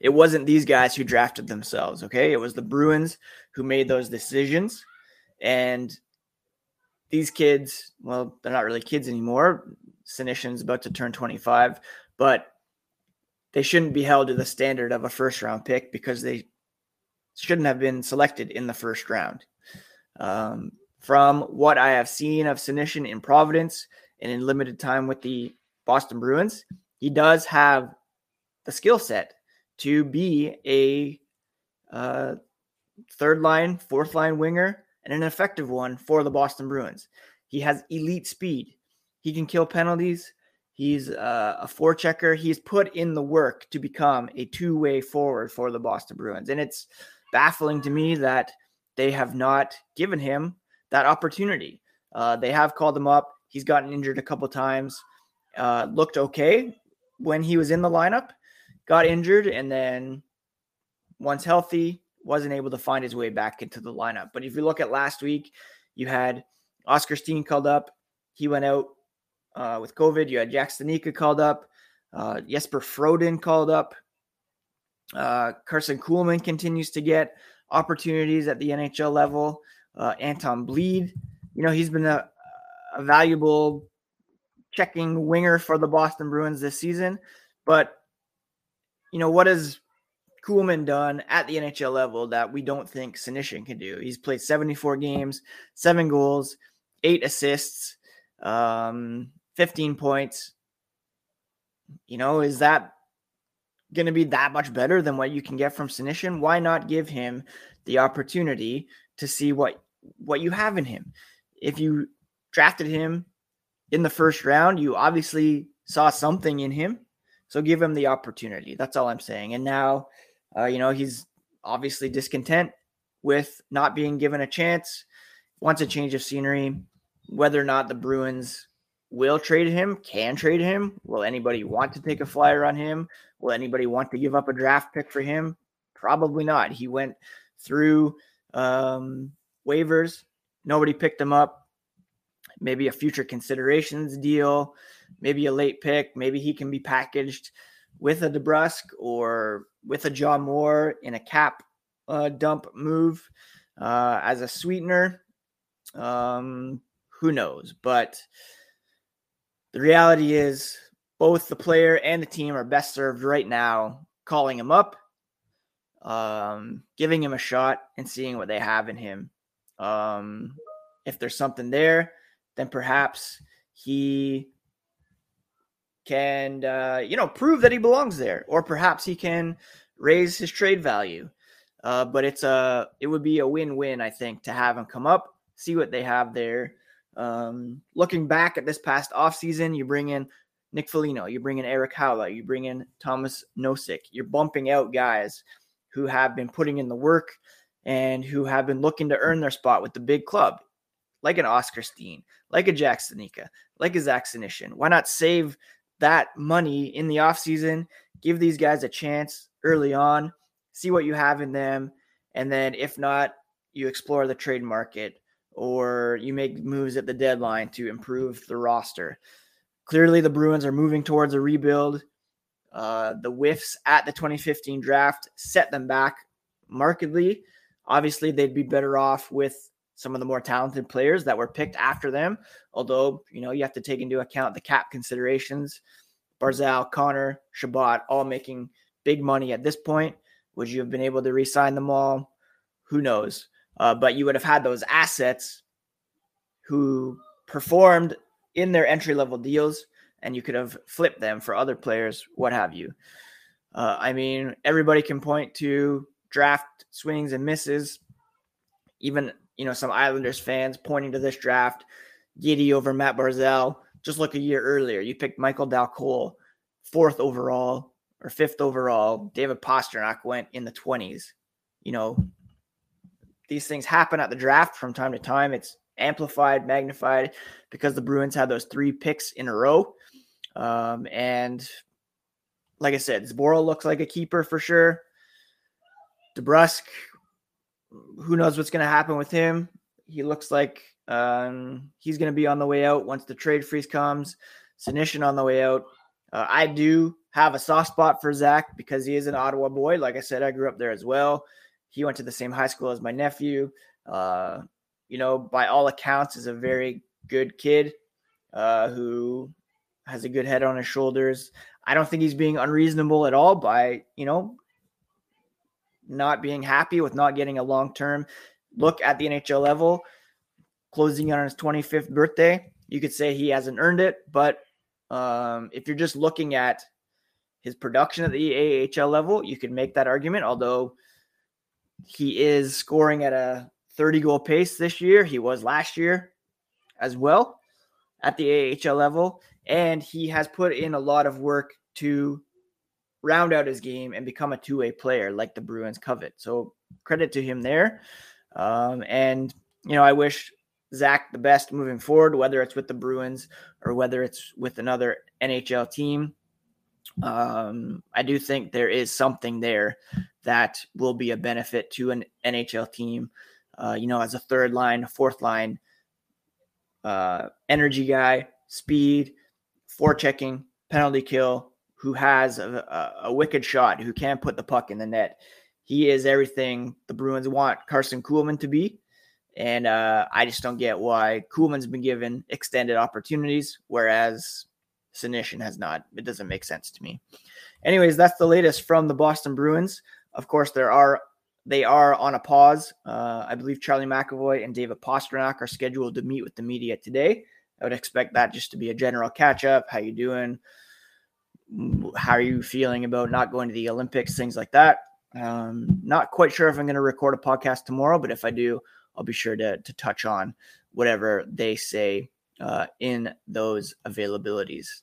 it 0.00 0.10
wasn't 0.10 0.46
these 0.46 0.64
guys 0.64 0.94
who 0.94 1.04
drafted 1.04 1.46
themselves, 1.46 2.02
okay? 2.04 2.32
It 2.32 2.40
was 2.40 2.54
the 2.54 2.62
Bruins 2.62 3.18
who 3.52 3.62
made 3.62 3.88
those 3.88 4.08
decisions. 4.08 4.84
And 5.40 5.96
these 7.10 7.30
kids, 7.30 7.92
well, 8.02 8.38
they're 8.42 8.52
not 8.52 8.64
really 8.64 8.80
kids 8.80 9.08
anymore. 9.08 9.72
Senyshyn's 10.04 10.62
about 10.62 10.82
to 10.82 10.92
turn 10.92 11.12
25, 11.12 11.80
but 12.18 12.52
they 13.52 13.62
shouldn't 13.62 13.94
be 13.94 14.02
held 14.02 14.28
to 14.28 14.34
the 14.34 14.44
standard 14.44 14.92
of 14.92 15.04
a 15.04 15.08
first 15.08 15.40
round 15.40 15.64
pick 15.64 15.92
because 15.92 16.20
they 16.20 16.46
shouldn't 17.34 17.66
have 17.66 17.78
been 17.78 18.02
selected 18.02 18.50
in 18.50 18.66
the 18.66 18.74
first 18.74 19.08
round. 19.08 19.44
Um, 20.20 20.72
from 21.00 21.42
what 21.42 21.78
I 21.78 21.90
have 21.92 22.08
seen 22.08 22.46
of 22.46 22.58
Senyshyn 22.58 23.08
in 23.08 23.20
Providence 23.20 23.86
and 24.20 24.30
in 24.30 24.44
limited 24.44 24.78
time 24.78 25.06
with 25.06 25.22
the 25.22 25.54
Boston 25.84 26.20
Bruins, 26.20 26.64
he 26.98 27.10
does 27.10 27.44
have 27.46 27.94
the 28.64 28.72
skill 28.72 28.98
set 28.98 29.34
to 29.78 30.04
be 30.04 30.56
a 30.66 31.20
uh, 31.94 32.36
third 33.12 33.40
line, 33.40 33.78
fourth 33.78 34.14
line 34.14 34.38
winger 34.38 34.84
and 35.04 35.14
an 35.14 35.22
effective 35.22 35.70
one 35.70 35.96
for 35.96 36.22
the 36.22 36.30
Boston 36.30 36.68
Bruins. 36.68 37.08
He 37.48 37.60
has 37.60 37.84
elite 37.90 38.26
speed. 38.26 38.74
He 39.20 39.32
can 39.32 39.46
kill 39.46 39.66
penalties. 39.66 40.32
He's 40.72 41.10
uh, 41.10 41.56
a 41.60 41.66
forechecker. 41.66 42.36
He's 42.36 42.58
put 42.58 42.94
in 42.94 43.14
the 43.14 43.22
work 43.22 43.66
to 43.70 43.78
become 43.78 44.28
a 44.34 44.46
two 44.46 44.76
way 44.76 45.00
forward 45.00 45.52
for 45.52 45.70
the 45.70 45.80
Boston 45.80 46.16
Bruins. 46.16 46.48
And 46.48 46.60
it's 46.60 46.86
baffling 47.32 47.80
to 47.82 47.90
me 47.90 48.14
that 48.16 48.52
they 48.96 49.10
have 49.10 49.34
not 49.34 49.74
given 49.96 50.18
him 50.18 50.56
that 50.90 51.06
opportunity. 51.06 51.82
Uh, 52.14 52.36
they 52.36 52.52
have 52.52 52.74
called 52.74 52.96
him 52.96 53.06
up. 53.06 53.32
He's 53.48 53.64
gotten 53.64 53.92
injured 53.92 54.18
a 54.18 54.22
couple 54.22 54.48
times. 54.48 55.00
Uh, 55.56 55.88
looked 55.92 56.16
okay 56.18 56.76
when 57.18 57.42
he 57.42 57.56
was 57.56 57.70
in 57.70 57.82
the 57.82 57.90
lineup, 57.90 58.30
got 58.86 59.06
injured, 59.06 59.46
and 59.46 59.70
then 59.70 60.22
once 61.18 61.44
healthy, 61.44 62.02
wasn't 62.22 62.52
able 62.52 62.70
to 62.70 62.78
find 62.78 63.02
his 63.02 63.14
way 63.14 63.28
back 63.28 63.62
into 63.62 63.80
the 63.80 63.92
lineup. 63.92 64.30
But 64.34 64.44
if 64.44 64.56
you 64.56 64.64
look 64.64 64.80
at 64.80 64.90
last 64.90 65.22
week, 65.22 65.52
you 65.94 66.06
had 66.06 66.44
Oscar 66.86 67.16
Steen 67.16 67.44
called 67.44 67.66
up. 67.66 67.90
He 68.34 68.48
went 68.48 68.64
out 68.64 68.86
uh, 69.54 69.78
with 69.80 69.94
COVID. 69.94 70.28
You 70.28 70.38
had 70.38 70.50
Jack 70.50 70.70
Studnicka 70.70 71.14
called 71.14 71.40
up. 71.40 71.68
Uh, 72.12 72.40
Jesper 72.40 72.80
Froden 72.80 73.40
called 73.40 73.70
up. 73.70 73.94
Uh, 75.14 75.52
Karson 75.68 75.98
Kuhlman 75.98 76.42
continues 76.42 76.90
to 76.90 77.00
get 77.00 77.36
opportunities 77.70 78.48
at 78.48 78.58
the 78.58 78.70
NHL 78.70 79.12
level. 79.12 79.60
Uh, 79.96 80.14
Anton 80.20 80.66
Blidh, 80.66 81.12
you 81.54 81.62
know, 81.62 81.70
he's 81.70 81.90
been 81.90 82.06
a, 82.06 82.28
a 82.96 83.02
valuable 83.02 83.88
checking 84.76 85.26
winger 85.26 85.58
for 85.58 85.78
the 85.78 85.88
Boston 85.88 86.30
Bruins 86.30 86.60
this 86.60 86.78
season. 86.78 87.18
But, 87.64 87.96
you 89.12 89.18
know, 89.18 89.30
what 89.30 89.46
has 89.46 89.80
Kuhlman 90.46 90.84
done 90.84 91.24
at 91.28 91.48
the 91.48 91.56
NHL 91.56 91.92
level 91.92 92.28
that 92.28 92.52
we 92.52 92.62
don't 92.62 92.88
think 92.88 93.16
Senyshyn 93.16 93.66
can 93.66 93.78
do. 93.78 93.98
He's 93.98 94.18
played 94.18 94.40
74 94.40 94.96
games, 94.96 95.42
seven 95.74 96.08
goals, 96.08 96.56
eight 97.02 97.24
assists, 97.24 97.96
um, 98.40 99.32
15 99.54 99.96
points. 99.96 100.52
You 102.06 102.18
know, 102.18 102.40
is 102.40 102.60
that 102.60 102.92
going 103.92 104.06
to 104.06 104.12
be 104.12 104.24
that 104.24 104.52
much 104.52 104.72
better 104.72 105.02
than 105.02 105.16
what 105.16 105.30
you 105.32 105.42
can 105.42 105.56
get 105.56 105.74
from 105.74 105.88
Senyshyn? 105.88 106.40
Why 106.40 106.60
not 106.60 106.88
give 106.88 107.08
him 107.08 107.42
the 107.84 107.98
opportunity 107.98 108.88
to 109.16 109.26
see 109.26 109.52
what 109.52 109.82
what 110.18 110.40
you 110.40 110.52
have 110.52 110.78
in 110.78 110.84
him? 110.84 111.12
If 111.60 111.80
you 111.80 112.08
drafted 112.52 112.86
him 112.86 113.26
in 113.90 114.02
the 114.02 114.10
first 114.10 114.44
round, 114.44 114.80
you 114.80 114.96
obviously 114.96 115.68
saw 115.84 116.10
something 116.10 116.60
in 116.60 116.70
him. 116.70 117.00
So 117.48 117.62
give 117.62 117.80
him 117.80 117.94
the 117.94 118.08
opportunity. 118.08 118.74
That's 118.74 118.96
all 118.96 119.08
I'm 119.08 119.20
saying. 119.20 119.54
And 119.54 119.62
now 119.62 120.08
uh, 120.56 120.64
you 120.64 120.78
know, 120.78 120.90
he's 120.90 121.26
obviously 121.62 122.08
discontent 122.08 122.70
with 123.22 123.60
not 123.70 123.94
being 123.94 124.18
given 124.18 124.40
a 124.40 124.46
chance, 124.46 125.04
wants 125.60 125.80
a 125.80 125.86
change 125.86 126.14
of 126.14 126.22
scenery. 126.22 126.76
Whether 127.28 127.60
or 127.60 127.64
not 127.64 127.88
the 127.88 127.94
Bruins 127.94 128.68
will 129.10 129.38
trade 129.38 129.68
him, 129.68 129.96
can 129.96 130.36
trade 130.36 130.60
him, 130.60 130.98
will 131.04 131.24
anybody 131.24 131.64
want 131.64 131.92
to 131.94 132.00
take 132.00 132.20
a 132.20 132.26
flyer 132.26 132.64
on 132.64 132.76
him? 132.76 133.08
Will 133.40 133.52
anybody 133.52 133.86
want 133.86 134.10
to 134.12 134.18
give 134.18 134.34
up 134.34 134.48
a 134.48 134.52
draft 134.52 134.94
pick 134.94 135.10
for 135.10 135.20
him? 135.20 135.56
Probably 135.94 136.44
not. 136.44 136.72
He 136.72 136.88
went 136.88 137.14
through 137.58 138.16
um, 138.54 139.32
waivers, 139.66 140.22
nobody 140.64 140.92
picked 140.92 141.20
him 141.20 141.32
up. 141.32 141.65
Maybe 142.60 142.88
a 142.88 142.92
future 142.92 143.24
considerations 143.24 144.16
deal, 144.16 144.74
maybe 145.20 145.46
a 145.46 145.52
late 145.52 145.80
pick, 145.80 146.16
maybe 146.16 146.40
he 146.40 146.54
can 146.54 146.70
be 146.70 146.80
packaged 146.80 147.50
with 147.98 148.22
a 148.22 148.30
DeBrusk 148.30 148.82
or 148.98 149.66
with 149.86 150.04
a 150.04 150.10
John 150.10 150.42
Moore 150.42 150.96
in 151.02 151.14
a 151.14 151.20
cap 151.20 151.62
uh, 152.08 152.28
dump 152.28 152.66
move 152.74 153.28
uh, 153.80 154.20
as 154.22 154.40
a 154.40 154.48
sweetener. 154.48 155.22
Um, 155.94 156.80
who 157.20 157.32
knows? 157.32 157.74
But 157.82 158.20
the 159.72 159.80
reality 159.80 160.34
is, 160.34 160.76
both 161.18 161.48
the 161.48 161.56
player 161.56 161.98
and 161.98 162.22
the 162.22 162.26
team 162.26 162.54
are 162.54 162.64
best 162.64 162.94
served 162.94 163.22
right 163.22 163.46
now 163.46 164.06
calling 164.26 164.58
him 164.58 164.70
up, 164.70 164.96
um, 166.02 166.82
giving 166.98 167.22
him 167.22 167.32
a 167.32 167.38
shot, 167.38 167.80
and 167.96 168.08
seeing 168.08 168.36
what 168.36 168.48
they 168.48 168.58
have 168.58 168.88
in 168.88 168.96
him. 168.96 169.30
Um, 169.78 170.56
if 171.06 171.18
there's 171.18 171.36
something 171.36 171.70
there, 171.70 172.12
then 172.56 172.68
perhaps 172.68 173.40
he 173.72 174.48
can, 176.04 176.64
uh, 176.64 177.02
you 177.04 177.16
know, 177.16 177.28
prove 177.28 177.60
that 177.60 177.72
he 177.72 177.78
belongs 177.78 178.16
there, 178.16 178.44
or 178.48 178.62
perhaps 178.62 179.04
he 179.04 179.14
can 179.14 179.56
raise 179.98 180.38
his 180.38 180.50
trade 180.50 180.82
value. 180.82 181.28
Uh, 181.84 182.04
but 182.04 182.24
it's 182.24 182.42
a, 182.42 182.88
it 183.00 183.06
would 183.06 183.22
be 183.22 183.38
a 183.38 183.46
win-win, 183.46 184.00
I 184.00 184.10
think, 184.10 184.42
to 184.42 184.52
have 184.52 184.76
him 184.76 184.86
come 184.86 185.06
up, 185.06 185.36
see 185.54 185.76
what 185.76 185.90
they 185.90 186.02
have 186.02 186.34
there. 186.34 186.74
Um, 187.16 187.80
looking 187.94 188.26
back 188.26 188.58
at 188.58 188.66
this 188.66 188.78
past 188.78 189.12
offseason, 189.12 189.76
you 189.76 189.84
bring 189.84 190.10
in 190.10 190.28
Nick 190.72 190.90
Foligno, 190.90 191.26
you 191.26 191.40
bring 191.40 191.58
in 191.58 191.64
Erik 191.64 191.94
Haula, 191.94 192.34
you 192.34 192.42
bring 192.44 192.64
in 192.64 192.84
Thomas 193.00 193.44
Nosek. 193.58 194.00
You're 194.10 194.24
bumping 194.26 194.70
out 194.70 194.92
guys 194.92 195.42
who 195.88 196.06
have 196.06 196.36
been 196.36 196.48
putting 196.48 196.78
in 196.78 196.88
the 196.88 196.94
work 196.94 197.30
and 197.84 198.24
who 198.24 198.44
have 198.44 198.66
been 198.66 198.80
looking 198.80 199.08
to 199.08 199.18
earn 199.18 199.40
their 199.40 199.50
spot 199.50 199.80
with 199.80 199.94
the 199.94 200.00
big 200.00 200.24
club, 200.24 200.60
like 201.26 201.38
an 201.38 201.44
Oscar 201.44 201.82
Steen, 201.82 202.22
like 202.50 202.68
a 202.68 202.72
Jack 202.72 203.00
Studnicka, 203.00 203.48
like 203.80 203.96
a 203.96 204.00
Zach 204.00 204.26
Senyshyn. 204.26 204.72
Why 204.72 204.86
not 204.86 205.08
save 205.08 205.56
that 205.98 206.28
money 206.36 206.94
in 206.94 207.08
the 207.08 207.16
offseason, 207.16 207.88
give 208.20 208.38
these 208.38 208.56
guys 208.56 208.84
a 208.84 208.88
chance 208.88 209.48
early 209.64 209.92
on, 209.92 210.32
see 210.72 210.92
what 210.92 211.04
you 211.04 211.14
have 211.14 211.40
in 211.40 211.50
them, 211.50 211.90
and 212.36 212.50
then 212.50 212.74
if 212.74 212.96
not, 212.96 213.34
you 213.72 213.88
explore 213.88 214.28
the 214.28 214.36
trade 214.36 214.62
market 214.62 215.20
or 215.50 216.16
you 216.22 216.32
make 216.32 216.62
moves 216.62 216.96
at 216.96 217.06
the 217.06 217.12
deadline 217.12 217.70
to 217.70 217.88
improve 217.88 218.46
the 218.46 218.56
roster. 218.56 219.18
Clearly, 219.84 220.20
the 220.20 220.30
Bruins 220.30 220.64
are 220.64 220.70
moving 220.70 221.02
towards 221.02 221.34
a 221.34 221.40
rebuild. 221.40 222.04
Uh, 222.72 223.14
the 223.20 223.30
whiffs 223.32 223.76
at 223.84 224.06
the 224.06 224.12
2015 224.12 224.80
draft 224.80 225.28
set 225.34 225.72
them 225.72 225.88
back 225.88 226.18
markedly. 226.68 227.42
Obviously, 227.88 228.30
they'd 228.30 228.54
be 228.54 228.62
better 228.62 228.96
off 228.96 229.32
with 229.32 229.72
some 229.96 230.14
of 230.14 230.20
the 230.20 230.26
more 230.26 230.40
talented 230.40 230.88
players 230.88 231.24
that 231.24 231.36
were 231.36 231.48
picked 231.48 231.74
after 231.76 232.10
them. 232.10 232.38
Although, 232.72 233.22
you 233.32 233.40
know, 233.40 233.50
you 233.50 233.62
have 233.62 233.72
to 233.72 233.80
take 233.80 234.00
into 234.00 234.20
account 234.20 234.54
the 234.54 234.60
cap 234.60 234.90
considerations. 234.90 235.80
Barzal, 236.40 236.90
Connor, 236.90 237.40
Chabot, 237.52 238.02
all 238.08 238.24
making 238.24 238.68
big 239.04 239.22
money 239.22 239.52
at 239.52 239.62
this 239.62 239.76
point. 239.76 240.14
Would 240.54 240.68
you 240.68 240.80
have 240.80 240.90
been 240.90 241.02
able 241.02 241.22
to 241.22 241.32
re-sign 241.32 241.74
them 241.74 241.90
all? 241.90 242.32
Who 242.84 243.00
knows? 243.00 243.48
Uh, 243.78 243.94
but 243.94 244.14
you 244.14 244.24
would 244.24 244.34
have 244.34 244.44
had 244.44 244.62
those 244.62 244.84
assets 244.88 245.62
who 246.60 247.18
performed 247.46 248.16
in 248.54 248.72
their 248.72 248.86
entry 248.86 249.14
level 249.14 249.38
deals, 249.38 249.86
and 250.22 250.34
you 250.34 250.42
could 250.42 250.54
have 250.54 250.76
flipped 250.86 251.20
them 251.20 251.40
for 251.40 251.54
other 251.54 251.76
players, 251.76 252.26
what 252.34 252.52
have 252.52 252.74
you. 252.74 252.92
Uh, 253.74 253.96
I 253.98 254.12
mean, 254.12 254.56
everybody 254.64 255.02
can 255.02 255.20
point 255.20 255.54
to 255.54 256.06
draft 256.30 256.86
swings 256.90 257.32
and 257.32 257.44
misses. 257.44 258.00
Even 259.00 259.32
you 259.56 259.64
know, 259.64 259.72
some 259.72 259.90
Islanders 259.90 260.38
fans 260.38 260.76
pointing 260.76 261.12
to 261.12 261.18
this 261.18 261.36
draft, 261.36 261.84
Giddy 262.40 262.72
over 262.72 262.92
Matt 262.92 263.16
Barzal. 263.16 263.76
Just 264.02 264.18
look 264.18 264.34
a 264.34 264.38
year 264.38 264.62
earlier, 264.62 265.00
you 265.00 265.14
picked 265.14 265.38
Michael 265.38 265.66
Dal 265.66 265.88
Colle, 265.88 266.36
fourth 266.84 267.18
overall 267.20 267.92
or 268.22 268.30
fifth 268.30 268.60
overall. 268.60 269.30
David 269.34 269.60
Pastrnak 269.60 270.24
went 270.24 270.48
in 270.52 270.64
the 270.64 270.72
20s. 270.72 271.24
You 271.82 271.92
know, 271.92 272.16
these 273.48 273.66
things 273.66 273.84
happen 273.84 274.20
at 274.20 274.30
the 274.30 274.36
draft 274.36 274.76
from 274.76 274.92
time 274.92 275.12
to 275.12 275.18
time. 275.18 275.52
It's 275.52 275.76
amplified, 275.98 276.66
magnified 276.66 277.32
because 277.70 277.94
the 277.94 278.02
Bruins 278.02 278.34
had 278.34 278.48
those 278.48 278.64
three 278.64 278.92
picks 278.92 279.32
in 279.32 279.48
a 279.48 279.54
row. 279.54 279.94
Um, 280.54 281.06
and 281.10 281.68
like 282.78 282.94
I 282.94 282.98
said, 282.98 283.24
Zboril 283.24 283.64
looks 283.64 283.84
like 283.84 284.00
a 284.00 284.06
keeper 284.06 284.42
for 284.42 284.58
sure. 284.58 285.02
DeBrusk 286.36 286.82
who 288.18 288.36
knows 288.36 288.56
what's 288.56 288.70
going 288.70 288.84
to 288.84 288.90
happen 288.90 289.16
with 289.16 289.30
him? 289.30 289.68
He 290.06 290.22
looks 290.22 290.50
like 290.50 290.82
um, 291.08 291.90
he's 291.98 292.18
going 292.18 292.32
to 292.32 292.36
be 292.36 292.46
on 292.46 292.58
the 292.58 292.66
way 292.66 292.84
out 292.84 293.06
once 293.06 293.24
the 293.24 293.34
trade 293.34 293.64
freeze 293.66 293.86
comes. 293.86 294.36
Senyshyn 294.78 295.26
on 295.26 295.36
the 295.36 295.44
way 295.44 295.62
out. 295.62 295.84
Uh, 296.32 296.46
I 296.48 296.66
do 296.66 297.16
have 297.30 297.54
a 297.54 297.58
soft 297.58 297.92
spot 297.92 298.20
for 298.20 298.32
Zach 298.32 298.76
because 298.76 299.06
he 299.06 299.16
is 299.16 299.26
an 299.26 299.34
Ottawa 299.34 299.68
boy. 299.68 299.96
Like 299.96 300.16
I 300.16 300.20
said, 300.20 300.42
I 300.42 300.50
grew 300.50 300.68
up 300.68 300.78
there 300.78 300.90
as 300.90 301.04
well. 301.04 301.44
He 301.90 302.04
went 302.04 302.16
to 302.18 302.22
the 302.22 302.32
same 302.32 302.52
high 302.52 302.66
school 302.66 302.90
as 302.90 303.00
my 303.00 303.12
nephew. 303.12 303.70
Uh, 304.04 304.62
you 305.08 305.18
know, 305.18 305.38
by 305.38 305.68
all 305.68 305.88
accounts, 305.88 306.36
is 306.36 306.46
a 306.46 306.52
very 306.52 307.02
good 307.28 307.56
kid 307.58 307.92
uh, 308.52 308.88
who 308.88 309.50
has 310.06 310.24
a 310.24 310.28
good 310.28 310.46
head 310.46 310.62
on 310.62 310.76
his 310.76 310.86
shoulders. 310.86 311.52
I 311.86 311.94
don't 311.94 312.08
think 312.08 312.22
he's 312.22 312.34
being 312.34 312.58
unreasonable 312.58 313.26
at 313.26 313.34
all 313.34 313.54
by, 313.54 314.04
you 314.16 314.26
know, 314.26 314.56
not 316.08 316.42
being 316.42 316.62
happy 316.62 317.00
with 317.00 317.14
not 317.14 317.36
getting 317.36 317.58
a 317.58 317.62
long 317.62 317.92
term 317.94 318.26
look 318.76 319.00
at 319.02 319.18
the 319.18 319.26
NHL 319.26 319.60
level, 319.60 320.02
closing 320.92 321.32
on 321.32 321.44
his 321.44 321.54
25th 321.54 322.10
birthday. 322.10 322.72
You 322.88 323.00
could 323.00 323.12
say 323.12 323.34
he 323.34 323.48
hasn't 323.48 323.78
earned 323.78 324.00
it, 324.00 324.18
but 324.30 324.60
um, 325.10 325.70
if 325.72 325.86
you're 325.86 325.96
just 325.96 326.16
looking 326.16 326.54
at 326.54 326.82
his 327.62 327.74
production 327.74 328.24
at 328.24 328.30
the 328.30 328.88
AHL 328.96 329.08
level, 329.08 329.44
you 329.44 329.56
could 329.56 329.72
make 329.72 329.94
that 329.94 330.06
argument. 330.06 330.44
Although 330.44 330.94
he 332.04 332.40
is 332.40 332.76
scoring 332.76 333.24
at 333.24 333.32
a 333.32 333.70
30 333.96 334.20
goal 334.20 334.38
pace 334.38 334.76
this 334.76 335.00
year, 335.00 335.24
he 335.24 335.38
was 335.38 335.64
last 335.64 335.96
year 335.96 336.32
as 337.00 337.16
well 337.16 337.60
at 338.22 338.36
the 338.36 338.78
AHL 338.84 338.94
level, 338.94 339.42
and 339.66 340.02
he 340.02 340.28
has 340.28 340.48
put 340.48 340.72
in 340.72 340.94
a 340.94 341.00
lot 341.00 341.26
of 341.26 341.38
work 341.38 341.74
to 341.96 342.42
round 343.26 343.52
out 343.52 343.66
his 343.66 343.80
game 343.80 344.12
and 344.14 344.24
become 344.24 344.52
a 344.52 344.56
two 344.56 344.78
way 344.78 344.92
player 344.92 345.32
like 345.32 345.54
the 345.54 345.60
Bruins 345.60 345.98
covet. 345.98 346.34
So 346.36 346.74
credit 347.04 347.32
to 347.32 347.42
him 347.42 347.60
there. 347.60 348.02
Um, 348.54 349.04
and, 349.08 349.52
you 349.84 349.96
know, 349.96 350.04
I 350.04 350.12
wish 350.12 350.52
Zach 350.94 351.32
the 351.32 351.38
best 351.38 351.72
moving 351.72 351.98
forward, 351.98 352.36
whether 352.36 352.62
it's 352.62 352.76
with 352.76 352.86
the 352.86 352.94
Bruins 352.94 353.48
or 353.84 353.94
whether 353.94 354.22
it's 354.22 354.52
with 354.56 354.78
another 354.78 355.18
NHL 355.42 355.90
team. 355.90 356.34
Um, 357.22 358.02
I 358.14 358.22
do 358.22 358.38
think 358.38 358.70
there 358.72 358.88
is 358.88 359.12
something 359.12 359.60
there 359.60 359.96
that 360.44 360.84
will 360.94 361.14
be 361.14 361.32
a 361.32 361.36
benefit 361.36 361.90
to 361.92 362.12
an 362.12 362.24
NHL 362.44 362.92
team. 362.92 363.30
Uh, 363.76 363.96
you 363.98 364.06
know, 364.06 364.20
as 364.20 364.34
a 364.34 364.38
third 364.38 364.72
line, 364.72 365.06
fourth 365.06 365.42
line, 365.42 365.78
uh, 367.04 367.48
energy 367.68 368.06
guy, 368.06 368.48
speed, 368.68 369.34
forechecking, 369.98 370.64
penalty 370.88 371.22
kill, 371.22 371.72
who 372.06 372.12
has 372.12 372.60
a, 372.60 372.68
a, 372.70 373.28
a 373.28 373.32
wicked 373.32 373.64
shot, 373.64 374.00
who 374.00 374.12
can 374.12 374.38
put 374.38 374.56
the 374.56 374.62
puck 374.62 374.92
in 374.92 374.98
the 374.98 375.04
net. 375.04 375.40
He 375.82 376.08
is 376.08 376.24
everything 376.24 376.94
the 377.08 377.14
Bruins 377.14 377.48
want 377.48 377.80
Karson 377.90 378.22
Kuhlman 378.22 378.60
to 378.60 378.68
be. 378.68 379.00
And 379.56 379.88
uh, 379.88 380.26
I 380.30 380.44
just 380.44 380.62
don't 380.62 380.76
get 380.76 381.00
why 381.00 381.42
Kuhlman's 381.52 381.88
been 381.88 382.02
given 382.02 382.44
extended 382.48 382.94
opportunities, 382.94 383.80
whereas 383.88 384.66
Senyshyn 385.16 385.60
has 385.60 385.78
not. 385.78 386.04
It 386.16 386.22
doesn't 386.22 386.46
make 386.46 386.62
sense 386.62 386.92
to 386.92 387.02
me. 387.02 387.20
Anyways, 387.84 388.16
that's 388.16 388.38
the 388.38 388.46
latest 388.46 388.86
from 388.86 389.08
the 389.08 389.14
Boston 389.14 389.56
Bruins. 389.56 390.00
Of 390.32 390.46
course, 390.46 390.70
there 390.70 390.92
are 390.92 391.20
they 391.68 391.82
are 391.82 392.14
on 392.14 392.36
a 392.36 392.38
pause. 392.38 392.94
Uh, 393.04 393.46
I 393.48 393.56
believe 393.56 393.80
Charlie 393.80 394.06
McAvoy 394.06 394.62
and 394.62 394.72
David 394.72 395.00
Pastrnak 395.00 395.60
are 395.60 395.66
scheduled 395.66 396.14
to 396.14 396.22
meet 396.22 396.44
with 396.44 396.54
the 396.54 396.62
media 396.62 396.96
today. 396.96 397.42
I 397.80 397.84
would 397.84 397.92
expect 397.92 398.34
that 398.34 398.54
just 398.54 398.70
to 398.70 398.76
be 398.76 398.90
a 398.90 398.94
general 398.94 399.28
catch 399.28 399.64
up. 399.64 399.86
How 399.90 399.98
you 399.98 400.12
doing? 400.12 400.60
How 402.16 402.32
are 402.32 402.40
you 402.40 402.62
feeling 402.62 403.04
about 403.04 403.30
not 403.30 403.50
going 403.50 403.68
to 403.68 403.74
the 403.74 403.90
Olympics, 403.90 404.36
things 404.36 404.56
like 404.56 404.70
that. 404.72 404.98
Um, 405.34 406.00
not 406.02 406.30
quite 406.30 406.52
sure 406.52 406.68
if 406.68 406.78
I'm 406.78 406.86
going 406.86 406.94
to 406.94 407.00
record 407.00 407.34
a 407.34 407.38
podcast 407.38 407.84
tomorrow, 407.84 408.18
but 408.18 408.30
if 408.30 408.44
I 408.44 408.50
do, 408.50 408.80
I'll 409.16 409.24
be 409.24 409.32
sure 409.32 409.56
to, 409.56 409.78
to 409.78 409.92
touch 409.94 410.24
on 410.24 410.54
whatever 410.92 411.44
they 411.48 411.76
say 411.76 412.30
uh, 412.60 412.86
in 413.00 413.34
those 413.46 413.94
availabilities. 414.06 415.02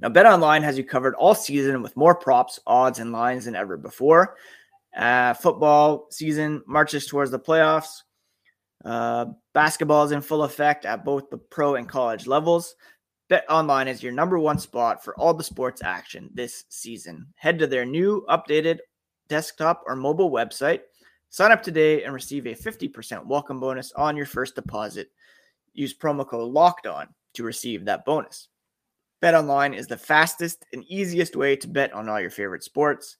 Now, 0.00 0.08
Bet 0.08 0.26
Online 0.26 0.62
has 0.62 0.76
you 0.76 0.84
covered 0.84 1.14
all 1.14 1.34
season 1.34 1.82
with 1.82 1.96
more 1.96 2.14
props, 2.14 2.58
odds, 2.66 2.98
and 2.98 3.12
lines 3.12 3.44
than 3.44 3.54
ever 3.54 3.76
before. 3.76 4.36
Uh, 4.96 5.34
football 5.34 6.08
season 6.10 6.62
marches 6.66 7.06
towards 7.06 7.30
the 7.30 7.38
playoffs. 7.38 8.02
Uh, 8.84 9.26
basketball 9.54 10.04
is 10.04 10.12
in 10.12 10.20
full 10.20 10.42
effect 10.42 10.84
at 10.84 11.04
both 11.04 11.30
the 11.30 11.38
pro 11.38 11.76
and 11.76 11.88
college 11.88 12.26
levels. 12.26 12.74
Bet 13.32 13.46
Online 13.48 13.88
is 13.88 14.02
your 14.02 14.12
number 14.12 14.38
one 14.38 14.58
spot 14.58 15.02
for 15.02 15.18
all 15.18 15.32
the 15.32 15.42
sports 15.42 15.80
action 15.82 16.28
this 16.34 16.64
season. 16.68 17.26
Head 17.34 17.58
to 17.60 17.66
their 17.66 17.86
new 17.86 18.26
updated 18.28 18.80
desktop 19.28 19.82
or 19.86 19.96
mobile 19.96 20.30
website. 20.30 20.80
Sign 21.30 21.50
up 21.50 21.62
today 21.62 22.04
and 22.04 22.12
receive 22.12 22.44
a 22.44 22.54
50% 22.54 23.24
welcome 23.24 23.58
bonus 23.58 23.90
on 23.92 24.18
your 24.18 24.26
first 24.26 24.54
deposit. 24.54 25.12
Use 25.72 25.96
promo 25.96 26.28
code 26.28 26.52
LOCKED 26.52 26.86
ON 26.86 27.08
to 27.32 27.42
receive 27.42 27.86
that 27.86 28.04
bonus. 28.04 28.48
Bet 29.22 29.34
Online 29.34 29.72
is 29.72 29.86
the 29.86 29.96
fastest 29.96 30.66
and 30.74 30.84
easiest 30.84 31.34
way 31.34 31.56
to 31.56 31.68
bet 31.68 31.90
on 31.94 32.10
all 32.10 32.20
your 32.20 32.28
favorite 32.28 32.62
sports. 32.62 33.16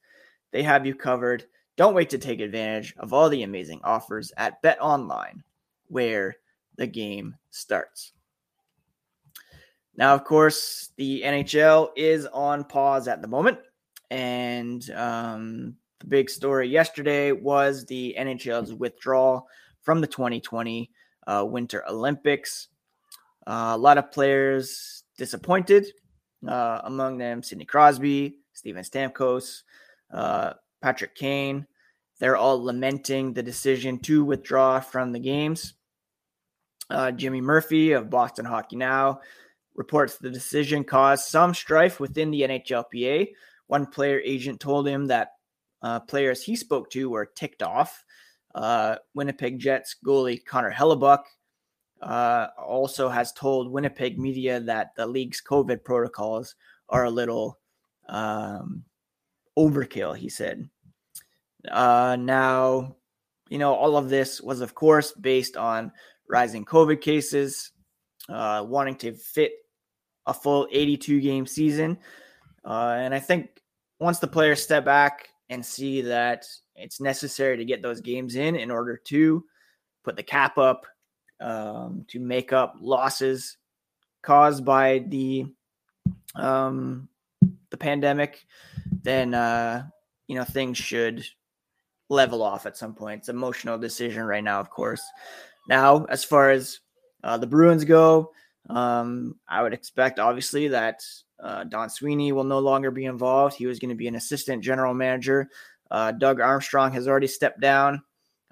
they 0.51 0.63
have 0.63 0.85
you 0.85 0.95
covered. 0.95 1.47
Don't 1.79 1.95
wait 1.95 2.11
to 2.11 2.19
take 2.19 2.41
advantage 2.41 2.95
of 2.99 3.15
all 3.15 3.31
the 3.31 3.45
amazing 3.45 3.81
offers 3.83 4.31
at 4.37 4.61
Bet 4.61 4.77
Online, 4.79 5.43
where 5.89 6.37
the 6.77 6.87
game 6.87 7.35
starts. 7.49 8.13
Now, 9.97 10.15
of 10.15 10.25
course, 10.25 10.91
the 10.97 11.23
NHL 11.25 11.91
is 11.97 12.27
on 12.27 12.65
pause 12.65 13.09
at 13.09 13.21
the 13.21 13.29
moment. 13.29 13.59
And 14.11 14.89
um, 14.91 15.77
the 16.01 16.07
big 16.07 16.31
story 16.31 16.69
yesterday 16.69 17.33
was 17.33 17.85
the 17.85 18.15
NHL's 18.19 18.75
withdrawal 18.75 19.47
from 19.83 20.01
the 20.01 20.07
2020 20.07 20.91
uh, 21.27 21.45
Winter 21.47 21.85
Olympics. 21.89 22.69
Uh, 23.47 23.73
a 23.75 23.79
lot 23.79 23.99
of 23.99 24.13
players 24.13 25.05
disappointed, 25.19 25.87
uh, 26.47 26.81
among 26.85 27.19
them 27.19 27.43
Sidney 27.43 27.65
Crosby, 27.65 28.39
Steven 28.53 28.85
Stamkos, 28.85 29.63
uh, 30.13 30.53
Patrick 30.81 31.15
Kane. 31.15 31.67
They're 32.19 32.37
all 32.37 32.63
lamenting 32.63 33.33
the 33.33 33.43
decision 33.43 33.99
to 34.01 34.25
withdraw 34.25 34.81
from 34.81 35.13
the 35.13 35.19
games. 35.19 35.75
Uh, 36.89 37.11
Jimmy 37.11 37.41
Murphy 37.41 37.93
of 37.93 38.11
Boston 38.11 38.45
Hockey 38.45 38.77
Now 38.77 39.21
reports 39.75 40.19
the 40.19 40.31
decision 40.31 40.85
caused 40.85 41.27
some 41.27 41.55
strife 41.55 42.01
within 42.01 42.31
the 42.31 42.43
NHLPA. 42.43 43.29
One 43.67 43.87
player 43.87 44.21
agent 44.25 44.61
told 44.61 44.87
him 44.87 45.07
that 45.07 45.33
uh, 45.83 46.01
players 46.01 46.43
he 46.43 46.57
spoke 46.57 46.91
to 46.91 47.11
were 47.11 47.27
ticked 47.27 47.63
off. 47.63 48.05
Uh, 48.55 48.97
Winnipeg 49.15 49.59
Jets 49.59 49.97
goalie 50.05 50.45
Connor 50.45 50.73
Hellebuyck 50.73 51.23
uh, 52.03 52.49
also 52.59 53.09
has 53.09 53.33
told 53.33 53.71
Winnipeg 53.71 54.19
media 54.19 54.61
that 54.61 54.95
the 54.97 55.07
league's 55.07 55.41
COVID 55.41 55.85
protocols 55.85 56.55
are 56.89 57.05
a 57.05 57.11
little 57.11 57.59
um, 58.09 58.85
overkill, 59.59 60.17
he 60.17 60.29
said. 60.29 60.69
Uh, 61.71 62.17
now, 62.19 62.97
you 63.49 63.59
know, 63.59 63.75
all 63.75 63.97
of 63.97 64.09
this 64.09 64.41
was, 64.41 64.61
of 64.61 64.75
course, 64.75 65.13
based 65.13 65.57
on 65.57 65.93
rising 66.29 66.65
COVID 66.65 67.01
cases, 67.01 67.71
uh, 68.29 68.65
wanting 68.67 68.97
to 68.97 69.15
fit 69.15 69.53
a 70.27 70.35
full 70.35 70.69
82 70.71 71.21
game 71.21 71.47
season. 71.47 71.99
Uh, 72.65 72.95
and 72.99 73.15
I 73.15 73.19
think 73.19 73.61
once 74.01 74.19
the 74.19 74.27
players 74.27 74.63
step 74.63 74.85
back 74.85 75.29
and 75.49 75.65
see 75.65 76.03
that 76.03 76.47
it's 76.77 77.01
necessary 77.01 77.57
to 77.57 77.65
get 77.65 77.83
those 77.83 78.01
games 78.01 78.37
in 78.37 78.57
in 78.57 78.71
order 78.71 78.97
to 78.97 79.45
put 80.05 80.17
the 80.17 80.23
cap 80.23 80.59
up, 80.59 80.87
um, 81.41 82.05
to 82.09 82.21
make 82.21 82.53
up 82.53 82.77
losses 82.81 83.57
caused 84.23 84.65
by 84.65 85.05
the 85.09 85.45
um, 86.35 87.09
the 87.71 87.77
pandemic, 87.77 88.47
then 89.03 89.35
uh, 89.35 89.85
you 90.29 90.37
know 90.37 90.45
things 90.45 90.79
should 90.79 91.25
level 92.09 92.43
off 92.43 92.67
at 92.67 92.77
some 92.77 92.95
point. 92.95 93.21
It's 93.21 93.29
an 93.29 93.37
emotional 93.37 93.79
decision 93.79 94.25
right 94.25 94.45
now, 94.45 94.61
of 94.61 94.71
course. 94.71 95.03
Now, 95.69 96.05
as 96.05 96.25
far 96.25 96.51
as 96.51 96.81
uh, 97.25 97.39
the 97.39 97.47
Bruins 97.47 97.85
go, 97.85 98.33
um, 98.69 99.37
I 99.49 99.63
would 99.63 99.75
expect, 99.75 100.19
obviously, 100.19 100.69
that 100.69 101.03
uh, 101.43 101.65
Don 101.65 101.91
Sweeney 101.91 102.33
will 102.33 102.45
no 102.45 102.61
longer 102.61 102.91
be 102.91 103.05
involved. 103.05 103.57
He 103.57 103.67
was 103.67 103.79
going 103.79 103.91
to 103.91 103.97
be 103.97 104.09
an 104.09 104.15
assistant 104.15 104.63
general 104.63 104.95
manager. 104.95 105.49
Uh, 105.91 106.13
Doug 106.13 106.41
Armstrong 106.41 106.93
has 106.93 107.09
already 107.09 107.27
stepped 107.27 107.61
down. 107.61 108.03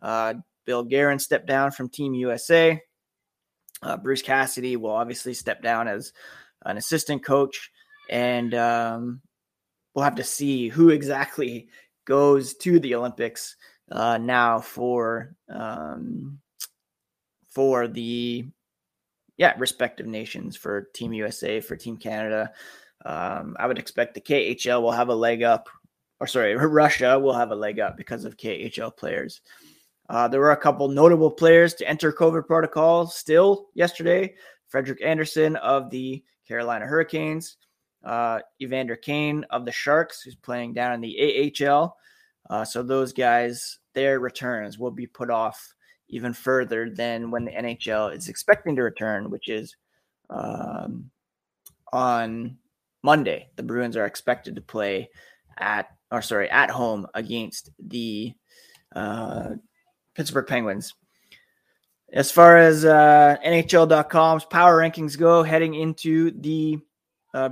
Uh, 0.03 0.35
Bill 0.67 0.85
Guerin 0.85 1.19
stepped 1.19 1.47
down 1.47 1.71
from 1.71 1.89
Team 1.89 2.15
USA. 2.15 2.81
Uh, 3.83 3.97
Bruce 3.97 4.23
Cassidy 4.23 4.77
will 4.77 4.91
obviously 4.91 5.33
step 5.35 5.63
down 5.63 5.89
as 5.89 6.13
an 6.65 6.77
assistant 6.77 7.25
coach. 7.25 7.71
And 8.11 8.55
um, 8.55 9.21
we'll 9.95 10.05
have 10.05 10.17
to 10.17 10.25
see 10.25 10.69
who 10.69 10.91
exactly 10.91 11.69
goes 12.05 12.55
to 12.57 12.81
the 12.81 12.95
Olympics 12.95 13.57
uh, 13.91 14.19
now 14.19 14.61
for 14.61 15.35
um, 15.49 16.41
for 17.49 17.89
the 17.89 18.47
yeah, 19.41 19.55
respective 19.57 20.07
nations 20.07 20.55
for 20.55 20.83
Team 20.93 21.15
USA, 21.15 21.61
for 21.61 21.75
Team 21.75 21.97
Canada. 21.97 22.53
Um, 23.07 23.57
I 23.59 23.67
would 23.67 23.79
expect 23.79 24.13
the 24.13 24.21
KHL 24.21 24.83
will 24.83 24.93
have 24.93 25.09
a 25.09 25.15
leg 25.15 25.43
up, 25.43 25.71
or 26.21 26.27
sorry, 26.27 26.55
Russia 26.67 27.19
will 27.19 27.33
have 27.33 27.51
a 27.51 27.57
leg 27.57 27.81
up 27.81 27.97
because 27.97 28.27
of 28.27 28.37
KHL 28.37 28.95
players. 28.95 29.41
Uh, 30.11 30.29
there 30.29 30.41
were 30.41 30.51
a 30.51 30.57
couple 30.59 30.89
notable 30.89 31.31
players 31.31 31.73
to 31.75 31.89
enter 31.89 32.13
COVID 32.13 32.47
protocol 32.47 33.07
still 33.07 33.69
yesterday. 33.73 34.35
Frederik 34.69 35.01
Andersen 35.03 35.57
of 35.57 35.89
the 35.89 36.23
Carolina 36.47 36.85
Hurricanes, 36.85 37.57
uh, 38.05 38.41
Evander 38.61 38.97
Kane 38.97 39.47
of 39.49 39.65
the 39.65 39.73
Sharks, 39.73 40.21
who's 40.21 40.37
playing 40.37 40.75
down 40.75 40.93
in 40.93 41.01
the 41.01 41.55
AHL. 41.67 41.97
Uh, 42.51 42.67
so 42.67 42.83
those 42.83 43.15
guys, 43.15 43.79
their 43.95 44.21
returns 44.21 44.79
will 44.79 44.91
be 44.91 45.07
put 45.07 45.31
off 45.31 45.73
even 46.11 46.33
further 46.33 46.91
than 46.91 47.31
when 47.31 47.45
the 47.45 47.53
NHL 47.53 48.15
is 48.15 48.29
expecting 48.29 48.77
to 48.77 48.83
return, 48.83 49.31
which 49.31 49.49
is 49.49 49.75
um, 50.29 51.11
on 51.93 52.57
Monday. 53.03 53.49
The 53.57 53.63
Bruins 53.63 53.97
are 53.97 54.07
expected 54.07 54.57
to 54.57 54.63
play 54.63 55.09
at, 55.59 55.89
or 56.11 56.23
sorry, 56.23 56.51
at 56.51 56.71
home 56.71 57.07
against 57.15 57.71
the 57.79 58.35
uh, 58.95 59.51
Pittsburgh 60.15 60.47
Penguins. 60.47 60.95
As 62.13 62.31
far 62.33 62.59
as 62.59 62.85
uh, 62.85 63.37
NHL.com's 63.47 64.45
power 64.45 64.79
rankings 64.79 65.17
go, 65.17 65.45
heading 65.45 65.75
into 65.75 66.33
the 66.33 66.79
uh, 67.33 67.51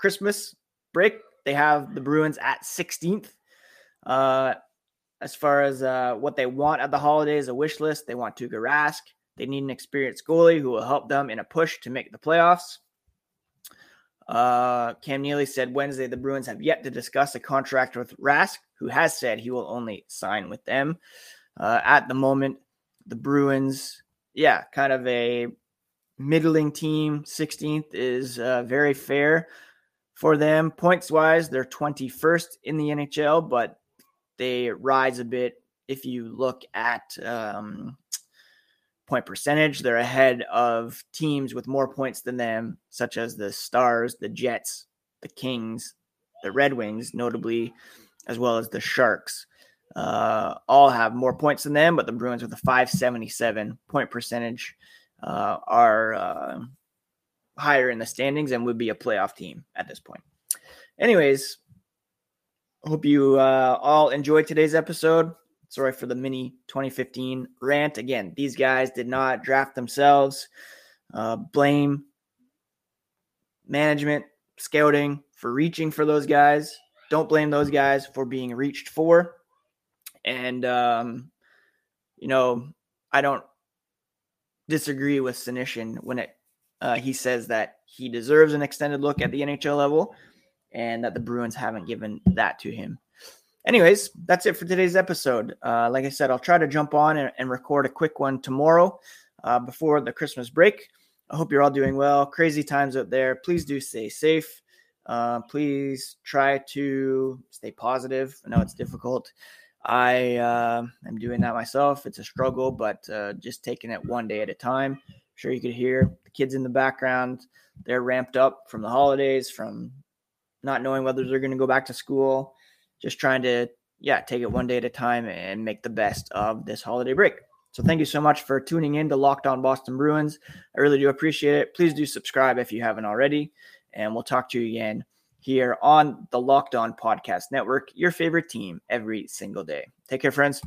Christmas 0.00 0.56
break, 0.92 1.20
they 1.44 1.54
have 1.54 1.94
the 1.94 2.00
Bruins 2.00 2.38
at 2.38 2.64
16th. 2.64 3.32
Uh, 4.04 4.54
as 5.22 5.34
far 5.34 5.62
as 5.62 5.82
uh, 5.82 6.14
what 6.14 6.36
they 6.36 6.46
want 6.46 6.82
at 6.82 6.90
the 6.90 6.98
holidays, 6.98 7.48
a 7.48 7.54
wish 7.54 7.80
list. 7.80 8.06
They 8.06 8.14
want 8.14 8.36
Tuukka 8.36 8.60
Rask. 8.60 9.00
They 9.36 9.46
need 9.46 9.62
an 9.62 9.70
experienced 9.70 10.26
goalie 10.26 10.60
who 10.60 10.70
will 10.70 10.82
help 10.82 11.08
them 11.08 11.30
in 11.30 11.38
a 11.38 11.44
push 11.44 11.78
to 11.80 11.90
make 11.90 12.12
the 12.12 12.18
playoffs. 12.18 12.78
Uh, 14.28 14.94
Cam 14.94 15.22
Neely 15.22 15.46
said 15.46 15.74
Wednesday 15.74 16.06
the 16.06 16.16
Bruins 16.16 16.46
have 16.46 16.62
yet 16.62 16.82
to 16.84 16.90
discuss 16.90 17.34
a 17.34 17.40
contract 17.40 17.96
with 17.96 18.16
Rask, 18.18 18.58
who 18.78 18.88
has 18.88 19.18
said 19.18 19.38
he 19.38 19.50
will 19.50 19.66
only 19.68 20.04
sign 20.08 20.48
with 20.50 20.64
them. 20.64 20.98
Uh, 21.58 21.80
at 21.84 22.08
the 22.08 22.14
moment, 22.14 22.58
the 23.06 23.16
Bruins, 23.16 24.02
yeah, 24.34 24.62
kind 24.72 24.92
of 24.92 25.06
a 25.06 25.48
middling 26.18 26.72
team. 26.72 27.24
16th 27.24 27.94
is 27.94 28.38
uh, 28.38 28.62
very 28.62 28.94
fair 28.94 29.48
for 30.14 30.36
them. 30.36 30.70
Points 30.70 31.10
wise, 31.10 31.48
they're 31.48 31.64
21st 31.64 32.46
in 32.64 32.76
the 32.76 32.88
NHL, 32.88 33.48
but 33.48 33.80
they 34.38 34.70
rise 34.70 35.18
a 35.18 35.24
bit. 35.24 35.54
If 35.88 36.04
you 36.04 36.34
look 36.34 36.62
at 36.74 37.02
um, 37.22 37.96
point 39.06 39.26
percentage, 39.26 39.80
they're 39.80 39.96
ahead 39.96 40.42
of 40.50 41.02
teams 41.12 41.54
with 41.54 41.66
more 41.66 41.92
points 41.92 42.22
than 42.22 42.36
them, 42.36 42.78
such 42.90 43.16
as 43.16 43.36
the 43.36 43.52
Stars, 43.52 44.16
the 44.16 44.28
Jets, 44.28 44.86
the 45.20 45.28
Kings, 45.28 45.94
the 46.42 46.52
Red 46.52 46.72
Wings, 46.72 47.12
notably, 47.14 47.72
as 48.26 48.38
well 48.38 48.58
as 48.58 48.68
the 48.68 48.80
Sharks. 48.80 49.46
Uh, 49.94 50.54
all 50.68 50.88
have 50.88 51.14
more 51.14 51.34
points 51.34 51.64
than 51.64 51.74
them, 51.74 51.96
but 51.96 52.06
the 52.06 52.12
Bruins 52.12 52.42
with 52.42 52.52
a 52.52 52.56
577 52.56 53.78
point 53.88 54.10
percentage 54.10 54.74
uh, 55.22 55.58
are 55.66 56.14
uh, 56.14 56.58
higher 57.58 57.90
in 57.90 57.98
the 57.98 58.06
standings 58.06 58.52
and 58.52 58.64
would 58.64 58.78
be 58.78 58.88
a 58.88 58.94
playoff 58.94 59.34
team 59.34 59.64
at 59.76 59.88
this 59.88 60.00
point. 60.00 60.22
Anyways, 60.98 61.58
Hope 62.84 63.04
you 63.04 63.38
uh, 63.38 63.78
all 63.80 64.08
enjoyed 64.08 64.48
today's 64.48 64.74
episode. 64.74 65.32
Sorry 65.68 65.92
for 65.92 66.06
the 66.06 66.16
mini 66.16 66.56
2015 66.66 67.46
rant. 67.60 67.96
Again, 67.96 68.32
these 68.36 68.56
guys 68.56 68.90
did 68.90 69.06
not 69.06 69.44
draft 69.44 69.76
themselves. 69.76 70.48
Uh, 71.14 71.36
blame 71.36 72.04
management, 73.68 74.24
scouting 74.58 75.22
for 75.32 75.52
reaching 75.52 75.92
for 75.92 76.04
those 76.04 76.26
guys. 76.26 76.76
Don't 77.08 77.28
blame 77.28 77.50
those 77.50 77.70
guys 77.70 78.04
for 78.04 78.24
being 78.24 78.52
reached 78.52 78.88
for. 78.88 79.36
And, 80.24 80.64
um, 80.64 81.30
you 82.16 82.26
know, 82.26 82.66
I 83.12 83.20
don't 83.20 83.44
disagree 84.68 85.20
with 85.20 85.36
Senyshyn 85.36 86.02
when 86.02 86.18
it 86.18 86.30
uh, 86.80 86.96
he 86.96 87.12
says 87.12 87.46
that 87.46 87.76
he 87.86 88.08
deserves 88.08 88.54
an 88.54 88.62
extended 88.62 89.00
look 89.02 89.22
at 89.22 89.30
the 89.30 89.42
NHL 89.42 89.76
level 89.76 90.16
and 90.74 91.04
that 91.04 91.14
the 91.14 91.20
Bruins 91.20 91.54
haven't 91.54 91.86
given 91.86 92.20
that 92.26 92.58
to 92.60 92.70
him. 92.70 92.98
Anyways, 93.66 94.10
that's 94.26 94.46
it 94.46 94.56
for 94.56 94.64
today's 94.64 94.96
episode. 94.96 95.54
Uh, 95.64 95.88
like 95.90 96.04
I 96.04 96.08
said, 96.08 96.30
I'll 96.30 96.38
try 96.38 96.58
to 96.58 96.66
jump 96.66 96.94
on 96.94 97.16
and, 97.16 97.32
and 97.38 97.48
record 97.48 97.86
a 97.86 97.88
quick 97.90 98.18
one 98.18 98.40
tomorrow 98.40 98.98
uh, 99.44 99.60
before 99.60 100.00
the 100.00 100.12
Christmas 100.12 100.50
break. 100.50 100.88
I 101.30 101.36
hope 101.36 101.52
you're 101.52 101.62
all 101.62 101.70
doing 101.70 101.96
well. 101.96 102.26
Crazy 102.26 102.64
times 102.64 102.96
out 102.96 103.08
there. 103.08 103.36
Please 103.36 103.64
do 103.64 103.80
stay 103.80 104.08
safe. 104.08 104.62
Uh, 105.06 105.40
please 105.42 106.16
try 106.24 106.58
to 106.70 107.40
stay 107.50 107.70
positive. 107.70 108.40
I 108.44 108.50
know 108.50 108.60
it's 108.60 108.74
difficult. 108.74 109.32
I 109.84 110.36
uh, 110.36 110.84
am 111.06 111.18
doing 111.18 111.40
that 111.40 111.54
myself. 111.54 112.06
It's 112.06 112.18
a 112.18 112.24
struggle, 112.24 112.70
but 112.70 113.08
uh, 113.08 113.32
just 113.34 113.64
taking 113.64 113.90
it 113.90 114.04
one 114.04 114.28
day 114.28 114.40
at 114.40 114.50
a 114.50 114.54
time. 114.54 115.00
I'm 115.08 115.14
sure 115.34 115.52
you 115.52 115.60
could 115.60 115.74
hear 115.74 116.10
the 116.24 116.30
kids 116.30 116.54
in 116.54 116.62
the 116.62 116.68
background. 116.68 117.46
They're 117.84 118.02
ramped 118.02 118.36
up 118.36 118.64
from 118.68 118.82
the 118.82 118.88
holidays, 118.88 119.50
from 119.50 119.90
not 120.62 120.82
knowing 120.82 121.04
whether 121.04 121.24
they're 121.24 121.40
going 121.40 121.50
to 121.50 121.56
go 121.56 121.66
back 121.66 121.86
to 121.86 121.94
school, 121.94 122.54
just 123.00 123.18
trying 123.18 123.42
to 123.42 123.68
yeah, 124.02 124.20
take 124.20 124.42
it 124.42 124.50
one 124.50 124.66
day 124.66 124.78
at 124.78 124.84
a 124.84 124.90
time 124.90 125.26
and 125.26 125.64
make 125.64 125.82
the 125.82 125.88
best 125.88 126.30
of 126.32 126.66
this 126.66 126.82
holiday 126.82 127.12
break. 127.12 127.34
So 127.70 127.82
thank 127.82 128.00
you 128.00 128.04
so 128.04 128.20
much 128.20 128.42
for 128.42 128.60
tuning 128.60 128.96
in 128.96 129.08
to 129.08 129.16
Locked 129.16 129.46
On 129.46 129.62
Boston 129.62 129.96
Bruins. 129.96 130.38
I 130.76 130.80
really 130.80 130.98
do 130.98 131.08
appreciate 131.08 131.54
it. 131.54 131.74
Please 131.74 131.94
do 131.94 132.04
subscribe 132.04 132.58
if 132.58 132.72
you 132.72 132.82
haven't 132.82 133.06
already, 133.06 133.52
and 133.94 134.12
we'll 134.12 134.24
talk 134.24 134.50
to 134.50 134.60
you 134.60 134.68
again 134.68 135.04
here 135.38 135.78
on 135.82 136.26
the 136.30 136.40
Locked 136.40 136.74
On 136.74 136.92
Podcast 136.92 137.44
Network, 137.50 137.88
your 137.94 138.10
favorite 138.10 138.48
team 138.48 138.80
every 138.90 139.26
single 139.28 139.64
day. 139.64 139.86
Take 140.08 140.20
care, 140.20 140.32
friends. 140.32 140.60